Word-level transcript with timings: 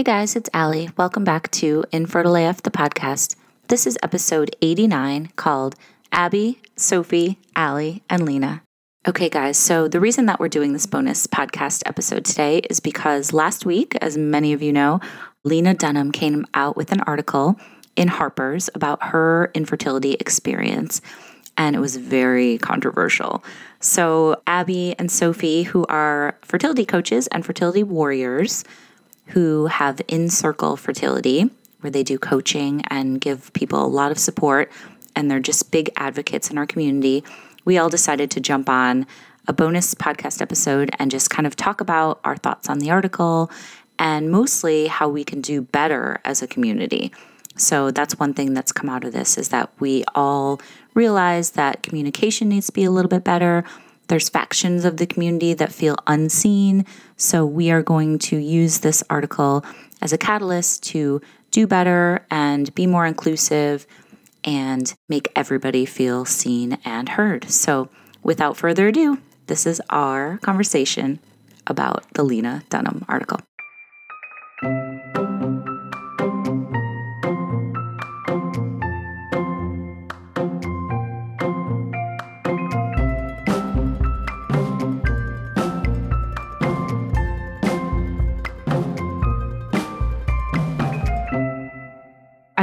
Hey 0.00 0.04
guys, 0.04 0.34
it's 0.34 0.48
Allie. 0.54 0.88
Welcome 0.96 1.24
back 1.24 1.50
to 1.50 1.84
Infertile 1.92 2.36
AF, 2.36 2.62
the 2.62 2.70
podcast. 2.70 3.36
This 3.68 3.86
is 3.86 3.98
episode 4.02 4.56
89 4.62 5.28
called 5.36 5.74
Abby, 6.10 6.58
Sophie, 6.74 7.38
Allie, 7.54 8.02
and 8.08 8.24
Lena. 8.24 8.62
Okay, 9.06 9.28
guys, 9.28 9.58
so 9.58 9.88
the 9.88 10.00
reason 10.00 10.24
that 10.24 10.40
we're 10.40 10.48
doing 10.48 10.72
this 10.72 10.86
bonus 10.86 11.26
podcast 11.26 11.82
episode 11.84 12.24
today 12.24 12.60
is 12.70 12.80
because 12.80 13.34
last 13.34 13.66
week, 13.66 13.94
as 14.00 14.16
many 14.16 14.54
of 14.54 14.62
you 14.62 14.72
know, 14.72 15.00
Lena 15.44 15.74
Dunham 15.74 16.12
came 16.12 16.46
out 16.54 16.78
with 16.78 16.92
an 16.92 17.02
article 17.02 17.60
in 17.94 18.08
Harper's 18.08 18.70
about 18.74 19.02
her 19.02 19.50
infertility 19.52 20.14
experience, 20.14 21.02
and 21.58 21.76
it 21.76 21.80
was 21.80 21.96
very 21.96 22.56
controversial. 22.56 23.44
So, 23.80 24.40
Abby 24.46 24.94
and 24.98 25.10
Sophie, 25.10 25.64
who 25.64 25.84
are 25.90 26.38
fertility 26.40 26.86
coaches 26.86 27.26
and 27.26 27.44
fertility 27.44 27.82
warriors, 27.82 28.64
who 29.30 29.66
have 29.66 30.00
In 30.08 30.28
Circle 30.28 30.76
Fertility, 30.76 31.50
where 31.80 31.90
they 31.90 32.02
do 32.02 32.18
coaching 32.18 32.82
and 32.88 33.20
give 33.20 33.52
people 33.52 33.84
a 33.84 33.86
lot 33.86 34.10
of 34.10 34.18
support, 34.18 34.70
and 35.16 35.30
they're 35.30 35.40
just 35.40 35.70
big 35.70 35.90
advocates 35.96 36.50
in 36.50 36.58
our 36.58 36.66
community. 36.66 37.24
We 37.64 37.78
all 37.78 37.88
decided 37.88 38.30
to 38.32 38.40
jump 38.40 38.68
on 38.68 39.06
a 39.46 39.52
bonus 39.52 39.94
podcast 39.94 40.40
episode 40.40 40.90
and 40.98 41.10
just 41.10 41.30
kind 41.30 41.46
of 41.46 41.56
talk 41.56 41.80
about 41.80 42.20
our 42.24 42.36
thoughts 42.36 42.68
on 42.68 42.78
the 42.78 42.90
article 42.90 43.50
and 43.98 44.30
mostly 44.30 44.86
how 44.86 45.08
we 45.08 45.24
can 45.24 45.40
do 45.40 45.60
better 45.62 46.20
as 46.24 46.42
a 46.42 46.46
community. 46.46 47.12
So 47.56 47.90
that's 47.90 48.18
one 48.18 48.32
thing 48.32 48.54
that's 48.54 48.72
come 48.72 48.88
out 48.88 49.04
of 49.04 49.12
this 49.12 49.36
is 49.36 49.48
that 49.48 49.70
we 49.78 50.04
all 50.14 50.60
realize 50.94 51.50
that 51.52 51.82
communication 51.82 52.48
needs 52.48 52.66
to 52.66 52.72
be 52.72 52.84
a 52.84 52.90
little 52.90 53.08
bit 53.08 53.24
better 53.24 53.64
there's 54.10 54.28
factions 54.28 54.84
of 54.84 54.96
the 54.96 55.06
community 55.06 55.54
that 55.54 55.72
feel 55.72 55.96
unseen. 56.08 56.84
So 57.20 57.44
we 57.44 57.70
are 57.70 57.82
going 57.82 58.18
to 58.30 58.38
use 58.38 58.78
this 58.78 59.04
article 59.10 59.62
as 60.00 60.14
a 60.14 60.18
catalyst 60.18 60.82
to 60.84 61.20
do 61.50 61.66
better 61.66 62.24
and 62.30 62.74
be 62.74 62.86
more 62.86 63.04
inclusive 63.04 63.86
and 64.42 64.94
make 65.06 65.30
everybody 65.36 65.84
feel 65.84 66.24
seen 66.24 66.78
and 66.82 67.10
heard. 67.10 67.50
So 67.50 67.90
without 68.22 68.56
further 68.56 68.88
ado, 68.88 69.18
this 69.48 69.66
is 69.66 69.82
our 69.90 70.38
conversation 70.38 71.18
about 71.66 72.06
the 72.14 72.22
Lena 72.22 72.62
Dunham 72.70 73.04
article. 73.06 73.40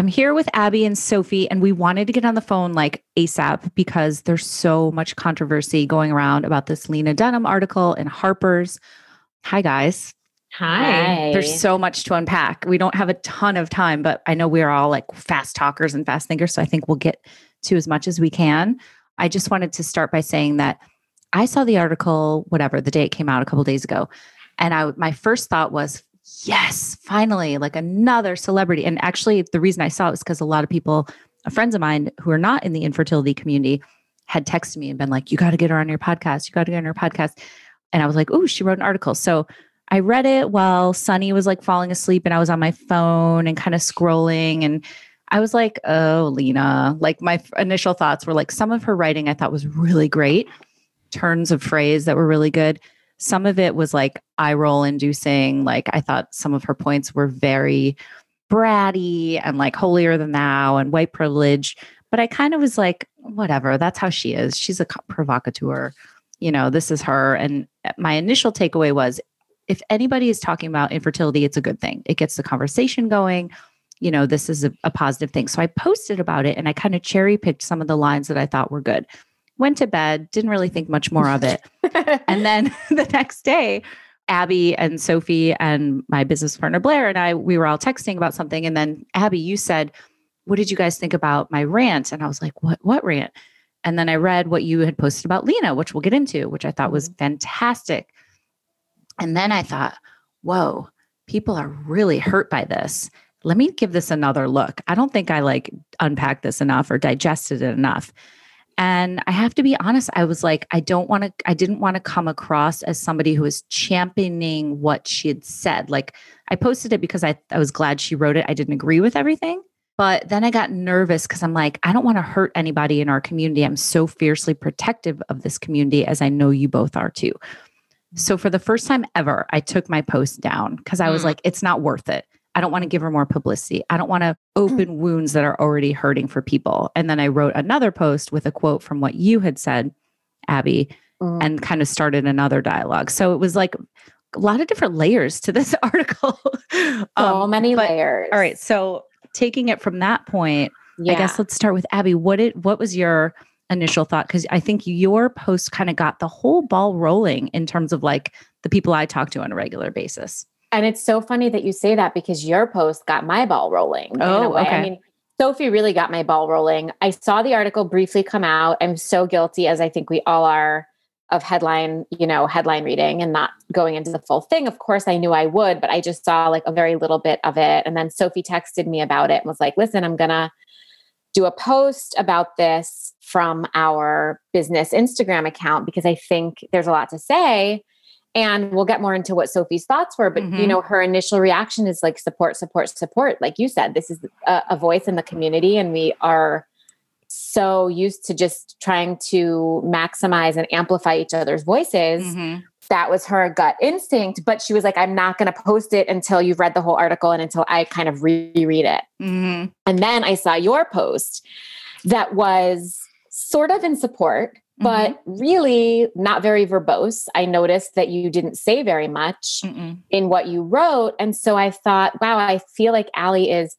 I'm 0.08 0.14
here 0.14 0.34
with 0.34 0.48
Abby 0.54 0.86
and 0.86 0.98
Sophie, 0.98 1.52
and 1.52 1.62
we 1.62 1.74
wanted 1.74 2.08
to 2.08 2.14
get 2.14 2.24
on 2.24 2.36
the 2.36 2.40
phone 2.40 2.72
like 2.72 3.04
ASAP 3.18 3.76
because 3.76 4.22
there's 4.22 4.46
so 4.46 4.90
much 4.94 5.18
controversy 5.18 5.86
going 5.86 6.14
around 6.14 6.46
about 6.46 6.68
this 6.68 6.88
Lena 6.88 7.14
Dunham 7.14 7.46
article 7.46 7.94
in 7.96 8.08
Harper's. 8.08 8.80
Hi, 9.44 9.62
guys. 9.62 10.14
Hi. 10.54 11.32
There's 11.34 11.60
so 11.60 11.78
much 11.78 12.06
to 12.06 12.14
unpack. 12.14 12.64
We 12.66 12.78
don't 12.78 12.96
have 12.96 13.10
a 13.10 13.16
ton 13.16 13.58
of 13.58 13.70
time, 13.70 14.02
but 14.02 14.22
I 14.26 14.34
know 14.34 14.48
we're 14.48 14.70
all 14.70 14.88
like 14.88 15.04
fast 15.14 15.58
talkers 15.58 15.94
and 15.94 16.06
fast 16.06 16.30
thinkers. 16.30 16.54
So 16.54 16.62
I 16.62 16.66
think 16.66 16.88
we'll 16.88 16.96
get 16.96 17.26
to 17.64 17.76
as 17.76 17.86
much 17.86 18.08
as 18.08 18.18
we 18.18 18.30
can. 18.30 18.80
I 19.18 19.28
just 19.28 19.52
wanted 19.52 19.74
to 19.74 19.84
start 19.84 20.14
by 20.14 20.22
saying 20.22 20.56
that 20.56 20.80
I 21.34 21.48
saw 21.48 21.66
the 21.66 21.80
article, 21.80 22.46
whatever, 22.48 22.80
the 22.80 22.92
day 22.92 23.04
it 23.04 23.12
came 23.12 23.28
out 23.28 23.42
a 23.42 23.46
couple 23.46 23.66
days 23.66 23.84
ago. 23.84 24.08
And 24.58 24.74
I 24.74 24.90
my 24.96 25.12
first 25.12 25.50
thought 25.50 25.74
was, 25.74 26.02
yes, 26.44 26.98
finally, 27.02 27.58
like 27.58 27.76
another 27.76 28.36
celebrity. 28.36 28.86
And 28.86 29.04
actually, 29.04 29.44
the 29.52 29.60
reason 29.60 29.82
I 29.82 29.88
saw 29.88 30.08
it 30.08 30.12
was 30.12 30.20
because 30.20 30.40
a 30.40 30.46
lot 30.46 30.64
of 30.64 30.70
people, 30.70 31.08
uh, 31.46 31.50
friends 31.50 31.76
of 31.76 31.82
mine 31.82 32.12
who 32.20 32.32
are 32.32 32.38
not 32.38 32.64
in 32.64 32.74
the 32.74 32.84
infertility 32.84 33.34
community, 33.34 33.82
had 34.26 34.46
texted 34.46 34.78
me 34.78 34.90
and 34.90 35.00
been 35.00 35.10
like, 35.10 35.32
you 35.32 35.38
got 35.38 35.52
to 35.52 35.58
get 35.58 35.70
her 35.70 35.80
on 35.80 35.90
your 35.90 35.98
podcast. 35.98 36.48
You 36.48 36.54
got 36.54 36.66
to 36.66 36.72
get 36.72 36.78
on 36.78 36.86
her 36.86 36.94
podcast. 36.94 37.40
And 37.94 38.04
I 38.04 38.08
was 38.08 38.16
like, 38.16 38.30
oh, 38.32 38.46
she 38.46 38.64
wrote 38.64 38.78
an 38.78 38.84
article. 38.84 39.16
So 39.16 39.48
I 39.90 40.00
read 40.00 40.26
it 40.26 40.52
while 40.52 40.94
Sunny 40.94 41.32
was 41.32 41.48
like 41.48 41.64
falling 41.64 41.92
asleep 41.92 42.24
and 42.26 42.34
I 42.34 42.40
was 42.40 42.50
on 42.50 42.60
my 42.60 42.72
phone 42.72 43.48
and 43.48 43.56
kind 43.56 43.74
of 43.74 43.80
scrolling. 43.80 44.64
And 44.64 44.84
I 45.30 45.40
was 45.40 45.54
like, 45.54 45.80
oh, 45.86 46.30
Lena. 46.34 46.98
Like 47.00 47.22
my 47.22 47.42
initial 47.58 47.94
thoughts 47.94 48.28
were 48.28 48.34
like, 48.34 48.52
some 48.52 48.72
of 48.72 48.84
her 48.84 48.96
writing 48.96 49.30
I 49.30 49.34
thought 49.34 49.52
was 49.52 49.66
really 49.66 50.10
great, 50.10 50.50
turns 51.12 51.52
of 51.52 51.64
phrase 51.64 52.04
that 52.06 52.18
were 52.18 52.28
really 52.28 52.52
good. 52.52 52.82
Some 53.18 53.46
of 53.46 53.60
it 53.60 53.76
was 53.76 53.94
like 53.94 54.22
eye 54.38 54.54
roll 54.54 54.84
inducing. 54.84 55.64
Like 55.64 55.90
I 55.94 56.02
thought 56.02 56.34
some 56.34 56.54
of 56.54 56.64
her 56.64 56.76
points 56.76 57.16
were 57.16 57.28
very 57.28 57.98
bratty 58.52 59.42
and 59.44 59.58
like 59.58 59.76
holier 59.76 60.18
than 60.18 60.32
thou 60.32 60.78
and 60.78 60.92
white 60.92 61.14
privilege. 61.14 61.76
But 62.12 62.20
I 62.20 62.28
kind 62.28 62.54
of 62.54 62.62
was 62.62 62.78
like, 62.78 63.08
whatever, 63.18 63.78
that's 63.78 64.00
how 64.00 64.10
she 64.10 64.34
is. 64.34 64.58
She's 64.58 64.80
a 64.80 64.86
provocateur. 64.86 65.94
You 66.40 66.52
know, 66.52 66.70
this 66.70 66.92
is 66.92 67.02
her. 67.02 67.36
And 67.36 67.68
uh, 67.84 67.92
my 67.98 68.14
initial 68.14 68.52
takeaway 68.52 68.94
was 68.94 69.20
if 69.68 69.82
anybody 69.90 70.30
is 70.30 70.40
talking 70.40 70.70
about 70.70 70.92
infertility, 70.92 71.44
it's 71.44 71.58
a 71.58 71.62
good 71.62 71.80
thing. 71.80 72.04
It 72.06 72.16
gets 72.16 72.38
the 72.38 72.44
conversation 72.44 73.10
going. 73.10 73.52
You 74.00 74.12
know, 74.12 74.26
this 74.26 74.48
is 74.50 74.64
a, 74.64 74.72
a 74.84 74.92
positive 74.92 75.32
thing. 75.32 75.48
So 75.48 75.62
I 75.62 75.68
posted 75.68 76.20
about 76.20 76.46
it 76.46 76.58
and 76.58 76.70
I 76.70 76.74
kind 76.74 76.96
of 76.96 77.02
cherry 77.02 77.38
picked 77.38 77.64
some 77.64 77.82
of 77.82 77.88
the 77.88 77.98
lines 77.98 78.28
that 78.28 78.38
I 78.38 78.46
thought 78.46 78.72
were 78.72 78.82
good 78.82 79.06
went 79.58 79.78
to 79.78 79.88
bed, 79.88 80.30
didn't 80.32 80.50
really 80.50 80.70
think 80.70 80.90
much 80.90 81.12
more 81.12 81.30
of 81.30 81.44
it. 81.44 81.62
and 82.28 82.46
then 82.46 82.66
the 82.90 83.08
next 83.12 83.44
day, 83.44 83.82
Abby 84.28 84.76
and 84.76 85.00
Sophie 85.00 85.54
and 85.54 86.04
my 86.10 86.24
business 86.24 86.58
partner 86.58 86.80
Blair 86.80 87.08
and 87.08 87.18
I, 87.18 87.34
we 87.34 87.58
were 87.58 87.66
all 87.66 87.78
texting 87.78 88.18
about 88.18 88.34
something. 88.34 88.66
And 88.66 88.76
then 88.76 89.06
Abby, 89.14 89.40
you 89.40 89.58
said, 89.58 89.92
What 90.46 90.58
did 90.58 90.70
you 90.70 90.78
guys 90.78 90.98
think 90.98 91.14
about 91.14 91.52
my 91.52 91.64
rant? 91.64 92.12
And 92.12 92.22
I 92.22 92.28
was 92.28 92.42
like, 92.42 92.62
What 92.62 92.80
what 92.82 93.04
rant? 93.04 93.32
And 93.84 93.98
then 93.98 94.10
I 94.10 94.16
read 94.16 94.50
what 94.50 94.64
you 94.64 94.82
had 94.82 94.98
posted 94.98 95.24
about 95.24 95.46
Lena, 95.46 95.74
which 95.74 95.94
we'll 95.94 96.02
get 96.02 96.14
into, 96.14 96.50
which 96.50 96.66
I 96.66 96.72
thought 96.72 96.92
was 96.92 97.08
mm-hmm. 97.08 97.18
fantastic. 97.18 98.10
And 99.20 99.36
then 99.36 99.52
I 99.52 99.64
thought, 99.64 99.96
whoa, 100.42 100.90
people 101.28 101.56
are 101.56 101.68
really 101.68 102.20
hurt 102.20 102.50
by 102.50 102.66
this. 102.66 103.10
Let 103.44 103.58
me 103.58 103.72
give 103.72 103.94
this 103.94 104.12
another 104.12 104.48
look. 104.48 104.82
I 104.88 104.96
don't 104.96 105.14
think 105.14 105.32
I 105.32 105.40
like 105.40 105.70
unpacked 106.00 106.44
this 106.44 106.60
enough 106.62 106.92
or 106.92 106.98
digested 106.98 107.62
it 107.62 107.78
enough. 107.78 108.12
And 108.78 109.24
I 109.26 109.32
have 109.32 109.56
to 109.56 109.64
be 109.64 109.76
honest, 109.80 110.10
I 110.14 110.26
was 110.26 110.44
like, 110.44 110.68
I 110.70 110.80
don't 110.80 111.10
want 111.10 111.24
to, 111.24 111.34
I 111.46 111.56
didn't 111.56 111.80
want 111.80 111.96
to 111.96 112.00
come 112.00 112.28
across 112.28 112.84
as 112.84 113.00
somebody 113.00 113.34
who 113.34 113.42
was 113.42 113.64
championing 113.64 114.82
what 114.82 115.08
she 115.08 115.28
had 115.28 115.44
said. 115.44 115.90
Like 115.90 116.16
I 116.50 116.56
posted 116.56 116.94
it 116.94 117.02
because 117.02 117.24
I, 117.24 117.40
I 117.52 117.58
was 117.58 117.72
glad 117.72 118.00
she 118.00 118.16
wrote 118.16 118.38
it. 118.38 118.46
I 118.48 118.54
didn't 118.54 118.76
agree 118.76 119.00
with 119.00 119.16
everything. 119.16 119.64
But 119.98 120.30
then 120.30 120.44
I 120.44 120.52
got 120.52 120.70
nervous 120.70 121.26
because 121.26 121.42
I'm 121.42 121.56
like, 121.56 121.80
I 121.82 121.92
don't 121.92 122.06
want 122.06 122.20
to 122.20 122.22
hurt 122.22 122.52
anybody 122.54 123.02
in 123.02 123.10
our 123.10 123.20
community. 123.20 123.64
I'm 123.64 123.76
so 123.76 124.06
fiercely 124.06 124.54
protective 124.54 125.24
of 125.30 125.42
this 125.42 125.58
community, 125.58 126.06
as 126.06 126.22
I 126.22 126.30
know 126.30 126.52
you 126.52 126.70
both 126.70 126.96
are 126.96 127.10
too. 127.10 127.34
So 128.14 128.38
for 128.38 128.52
the 128.52 128.60
first 128.60 128.86
time 128.86 129.06
ever, 129.16 129.48
I 129.50 129.60
took 129.60 129.90
my 129.90 130.02
post 130.02 130.40
down 130.40 130.76
because 130.76 131.00
I 131.00 131.10
was 131.10 131.24
mm. 131.24 131.26
like, 131.26 131.42
it's 131.44 131.64
not 131.64 131.82
worth 131.82 132.10
it. 132.10 132.26
I 132.58 132.60
don't 132.60 132.72
want 132.72 132.82
to 132.82 132.90
give 132.90 133.04
her 133.04 133.12
more 133.12 133.28
publicity. 133.28 133.84
I 133.92 133.98
don't 133.98 134.10
want 134.10 134.24
to 134.24 134.36
open 134.56 134.98
wounds 134.98 135.34
that 135.34 135.44
are 135.44 135.62
already 135.62 135.92
hurting 135.92 136.28
for 136.28 136.42
people. 136.42 136.92
And 136.96 137.08
then 137.08 137.20
I 137.20 137.28
wrote 137.28 137.54
another 137.54 137.92
post 137.92 138.32
with 138.32 138.48
a 138.48 138.52
quote 138.52 138.82
from 138.82 139.00
what 139.00 139.14
you 139.14 139.40
had 139.40 139.60
said, 139.60 139.94
Abby, 140.48 140.90
mm. 141.22 141.38
and 141.40 141.62
kind 141.62 141.84
of 141.84 141.88
started 141.88 142.26
another 142.26 142.64
dialogue. 142.64 143.12
So 143.12 143.32
it 143.32 143.38
was 143.38 143.56
like 143.56 143.76
a 144.36 144.40
lot 144.40 144.60
of 144.60 144.66
different 144.66 144.96
layers 144.96 145.40
to 145.42 145.52
this 145.52 145.76
article. 145.84 146.40
so 146.72 147.08
um, 147.16 147.52
many 147.52 147.76
but, 147.76 147.92
layers. 147.92 148.28
All 148.32 148.40
right. 148.40 148.58
So 148.58 149.04
taking 149.36 149.70
it 149.70 149.80
from 149.80 150.00
that 150.00 150.26
point, 150.26 150.74
yeah. 150.98 151.14
I 151.14 151.16
guess 151.16 151.38
let's 151.38 151.54
start 151.54 151.76
with 151.76 151.86
Abby. 151.92 152.16
What 152.16 152.38
did 152.38 152.66
what 152.66 152.80
was 152.80 152.98
your 152.98 153.36
initial 153.70 154.04
thought? 154.04 154.26
Because 154.26 154.48
I 154.50 154.60
think 154.60 154.88
your 154.88 155.30
post 155.30 155.72
kind 155.72 155.92
of 155.92 155.96
got 155.96 156.18
the 156.18 156.28
whole 156.28 156.64
ball 156.64 156.96
rolling 156.96 157.50
in 157.50 157.68
terms 157.68 157.94
of 157.94 158.02
like 158.02 158.34
the 158.64 158.70
people 158.70 158.94
I 158.94 159.06
talk 159.06 159.30
to 159.30 159.44
on 159.44 159.52
a 159.52 159.56
regular 159.56 159.92
basis. 159.92 160.48
And 160.72 160.86
it's 160.86 161.02
so 161.02 161.22
funny 161.22 161.50
that 161.50 161.64
you 161.64 161.72
say 161.72 161.96
that 161.96 162.14
because 162.14 162.46
your 162.46 162.68
post 162.68 163.06
got 163.06 163.26
my 163.26 163.46
ball 163.46 163.72
rolling. 163.72 164.18
Oh, 164.20 164.58
okay. 164.58 164.70
I 164.70 164.82
mean, 164.82 165.00
Sophie 165.40 165.70
really 165.70 165.94
got 165.94 166.12
my 166.12 166.24
ball 166.24 166.50
rolling. 166.50 166.92
I 167.02 167.12
saw 167.12 167.42
the 167.42 167.54
article 167.54 167.86
briefly 167.86 168.24
come 168.24 168.44
out. 168.44 168.78
I'm 168.82 168.98
so 168.98 169.26
guilty, 169.28 169.68
as 169.68 169.80
I 169.80 169.88
think 169.90 170.10
we 170.10 170.22
all 170.26 170.46
are, 170.46 170.88
of 171.30 171.44
headline, 171.44 172.06
you 172.10 172.26
know, 172.26 172.48
headline 172.48 172.86
reading 172.86 173.22
and 173.22 173.34
not 173.34 173.52
going 173.74 173.96
into 173.96 174.12
the 174.12 174.20
full 174.20 174.42
thing. 174.42 174.66
Of 174.68 174.80
course, 174.80 175.08
I 175.08 175.18
knew 175.18 175.34
I 175.34 175.46
would, 175.46 175.82
but 175.82 175.90
I 175.90 176.00
just 176.00 176.24
saw 176.24 176.48
like 176.48 176.64
a 176.66 176.72
very 176.72 176.96
little 176.96 177.20
bit 177.20 177.42
of 177.44 177.58
it. 177.58 177.84
And 177.86 177.98
then 177.98 178.10
Sophie 178.10 178.44
texted 178.44 178.88
me 178.88 179.02
about 179.02 179.30
it 179.30 179.42
and 179.42 179.46
was 179.46 179.60
like, 179.60 179.76
listen, 179.76 180.04
I'm 180.04 180.16
going 180.16 180.30
to 180.30 180.50
do 181.34 181.46
a 181.46 181.52
post 181.52 182.16
about 182.18 182.56
this 182.56 183.14
from 183.22 183.68
our 183.76 184.40
business 184.54 184.94
Instagram 184.94 185.46
account 185.46 185.86
because 185.86 186.06
I 186.06 186.16
think 186.16 186.60
there's 186.72 186.88
a 186.88 186.92
lot 186.92 187.10
to 187.10 187.20
say 187.20 187.84
and 188.38 188.72
we'll 188.72 188.86
get 188.86 189.02
more 189.02 189.14
into 189.14 189.36
what 189.36 189.50
sophie's 189.50 189.86
thoughts 189.86 190.18
were 190.18 190.30
but 190.30 190.44
mm-hmm. 190.44 190.58
you 190.58 190.68
know 190.68 190.80
her 190.82 191.02
initial 191.02 191.40
reaction 191.40 191.88
is 191.88 192.02
like 192.02 192.18
support 192.18 192.56
support 192.56 192.88
support 192.88 193.38
like 193.42 193.56
you 193.58 193.68
said 193.68 193.94
this 193.94 194.10
is 194.10 194.20
a, 194.46 194.62
a, 194.70 194.78
voice 194.78 195.08
in 195.08 195.16
the 195.16 195.24
community 195.24 195.78
and 195.78 195.92
we 195.92 196.14
are 196.22 196.66
so 197.28 197.88
used 197.88 198.26
to 198.26 198.34
just 198.34 198.78
trying 198.82 199.18
to 199.18 199.82
maximize 199.86 200.56
and 200.56 200.72
amplify 200.74 201.18
each 201.18 201.34
other's 201.34 201.64
voices 201.64 202.24
mm-hmm. 202.24 202.62
that 202.90 203.10
was 203.10 203.26
her 203.26 203.50
gut 203.50 203.76
instinct. 203.82 204.42
But 204.46 204.62
she 204.62 204.74
was 204.74 204.84
like, 204.84 204.98
I'm 204.98 205.16
not 205.16 205.38
going 205.38 205.52
to 205.52 205.62
post 205.62 205.94
it 205.94 206.08
until 206.08 206.42
you've 206.42 206.60
read 206.60 206.74
the 206.74 206.82
whole 206.82 206.96
article 206.96 207.32
and 207.32 207.42
until 207.42 207.66
I 207.68 207.84
kind 207.86 208.10
of 208.10 208.24
reread 208.24 208.86
it. 208.86 209.02
Mm-hmm. 209.22 209.72
And 209.86 210.00
then 210.00 210.24
I 210.24 210.36
saw 210.36 210.56
your 210.56 210.86
post 210.86 211.46
that 212.06 212.34
was 212.36 213.00
sort 213.30 213.72
of 213.72 213.84
in 213.84 213.96
support, 213.96 214.58
but 214.80 215.12
Mm-hmm. 215.26 215.40
really 215.40 216.08
not 216.16 216.42
very 216.42 216.66
verbose. 216.66 217.26
I 217.36 217.46
noticed 217.46 217.96
that 217.96 218.10
you 218.10 218.30
didn't 218.30 218.56
say 218.56 218.84
very 218.84 219.08
much 219.08 219.62
Mm-mm. 219.64 219.98
in 220.10 220.30
what 220.30 220.48
you 220.48 220.62
wrote. 220.62 221.14
And 221.20 221.36
so 221.36 221.58
I 221.58 221.72
thought, 221.72 222.20
wow, 222.22 222.38
I 222.38 222.60
feel 222.76 222.94
like 222.94 223.10
Allie 223.16 223.50
is 223.52 223.76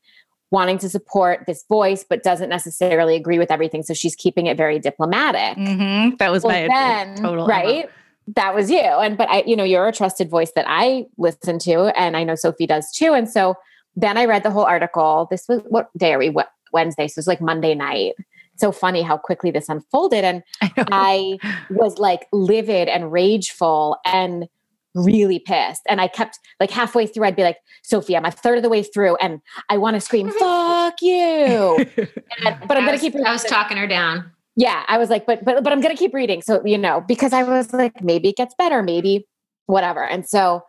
wanting 0.51 0.79
to 0.79 0.89
support 0.89 1.45
this 1.47 1.65
voice, 1.69 2.05
but 2.09 2.23
doesn't 2.23 2.49
necessarily 2.49 3.15
agree 3.15 3.39
with 3.39 3.51
everything. 3.51 3.83
So 3.83 3.95
she's 3.95 4.17
keeping 4.17 4.47
it 4.47 4.57
very 4.57 4.79
diplomatic. 4.79 5.57
Mm-hmm. 5.59 6.17
That 6.17 6.33
was 6.33 6.43
Well, 6.43 6.61
my 6.61 6.69
then, 6.69 7.17
total 7.17 7.47
right? 7.47 7.89
That 8.35 8.55
was 8.55 8.71
you. 8.71 8.81
And, 8.81 9.17
but 9.17 9.29
I, 9.31 9.43
you 9.47 9.57
know, 9.57 9.65
you're 9.65 9.87
a 9.87 9.93
trusted 9.93 10.29
voice 10.29 10.53
that 10.57 10.65
I 10.69 11.07
listen 11.17 11.59
to, 11.61 11.97
and 11.99 12.17
I 12.17 12.25
know 12.25 12.35
Sophie 12.35 12.67
does 12.67 12.91
too. 12.93 13.13
And 13.15 13.29
so 13.29 13.55
then 13.95 14.17
I 14.19 14.25
read 14.25 14.43
the 14.43 14.51
whole 14.51 14.65
article. 14.65 15.29
This 15.31 15.47
was 15.49 15.61
what 15.69 15.91
day 15.97 16.13
are 16.15 16.19
we? 16.19 16.31
What 16.31 16.51
Wednesday? 16.73 17.09
So 17.09 17.19
it 17.19 17.21
was 17.21 17.27
like 17.27 17.41
Monday 17.41 17.75
night. 17.75 18.15
So 18.59 18.73
funny 18.73 19.03
how 19.03 19.17
quickly 19.17 19.51
this 19.51 19.69
unfolded. 19.69 20.25
And 20.25 20.43
I. 20.93 21.39
I 21.43 21.57
was 21.71 21.99
like 21.99 22.27
livid 22.33 22.89
and 22.89 23.11
rageful 23.13 23.97
and 24.05 24.49
really 24.95 25.39
pissed. 25.39 25.83
And 25.89 26.01
I 26.01 26.09
kept 26.09 26.39
like 26.61 26.71
halfway 26.71 27.07
through, 27.07 27.25
I'd 27.25 27.37
be 27.37 27.43
like, 27.43 27.59
Sophie, 27.83 28.17
I'm 28.17 28.25
a 28.25 28.31
third 28.31 28.57
of 28.57 28.63
the 28.63 28.69
way 28.69 28.83
through 28.83 29.17
and 29.17 29.41
I 29.69 29.77
want 29.79 29.95
to 29.95 30.01
scream, 30.01 30.31
fuck 30.39 31.01
you. 31.03 31.87
And- 32.45 32.57
but 32.67 32.77
I'm 32.77 32.83
I 32.85 32.87
going 32.87 32.93
was, 32.93 33.01
to 33.01 33.11
keep 33.11 33.17
I 33.27 33.33
was 33.33 33.45
talking 33.45 33.77
her 33.77 33.87
down. 33.87 34.31
yeah, 34.57 34.85
I 34.89 34.99
was 34.99 35.09
like, 35.11 35.27
but 35.27 35.45
but 35.45 35.63
but 35.63 35.73
I'm 35.73 35.81
gonna 35.81 35.95
keep 35.97 36.15
reading. 36.15 36.43
So 36.43 36.65
you 36.65 36.79
know, 36.79 37.01
because 37.07 37.33
I 37.33 37.43
was 37.43 37.73
like, 37.73 38.03
maybe 38.03 38.29
it 38.31 38.37
gets 38.37 38.55
better, 38.57 38.83
maybe 38.83 39.27
whatever. 39.67 40.05
And 40.05 40.27
so 40.27 40.65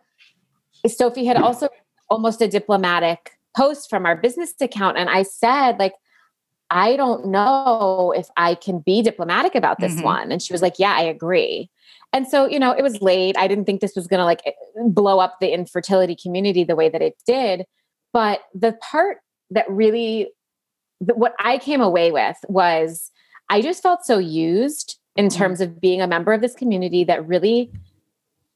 Sophie 0.86 1.24
had 1.24 1.36
also 1.36 1.68
almost 2.08 2.40
a 2.40 2.48
diplomatic 2.48 3.32
post 3.56 3.88
from 3.90 4.06
our 4.06 4.16
business 4.16 4.52
account, 4.60 4.96
and 4.98 5.08
I 5.08 5.22
said, 5.22 5.78
like, 5.78 5.94
I 6.70 6.96
don't 6.96 7.26
know 7.26 8.12
if 8.16 8.28
I 8.36 8.54
can 8.54 8.78
be 8.80 9.02
diplomatic 9.02 9.54
about 9.54 9.80
this 9.80 9.96
Mhm. 9.96 10.04
one. 10.04 10.32
And 10.32 10.40
she 10.40 10.52
was 10.52 10.62
like, 10.62 10.78
Yeah, 10.78 10.94
I 10.96 11.02
agree. 11.02 11.68
And 12.12 12.26
so, 12.26 12.46
you 12.46 12.58
know, 12.58 12.72
it 12.72 12.82
was 12.82 13.00
late. 13.02 13.36
I 13.38 13.46
didn't 13.48 13.64
think 13.64 13.80
this 13.80 13.94
was 13.96 14.06
gonna 14.06 14.24
like 14.24 14.42
blow 14.86 15.18
up 15.20 15.36
the 15.40 15.52
infertility 15.52 16.16
community 16.16 16.64
the 16.64 16.76
way 16.76 16.88
that 16.88 17.02
it 17.02 17.14
did. 17.26 17.64
But 18.12 18.40
the 18.54 18.72
part 18.82 19.18
that 19.50 19.68
really 19.70 20.32
the, 21.00 21.14
what 21.14 21.34
I 21.40 21.58
came 21.58 21.80
away 21.80 22.12
with 22.12 22.36
was 22.48 23.10
I 23.48 23.62
just 23.62 23.82
felt 23.82 24.04
so 24.04 24.18
used 24.18 24.98
in 25.16 25.26
Mhm. 25.26 25.36
terms 25.36 25.60
of 25.60 25.80
being 25.80 26.00
a 26.00 26.06
member 26.06 26.32
of 26.32 26.40
this 26.40 26.54
community 26.54 27.04
that 27.04 27.26
really 27.26 27.72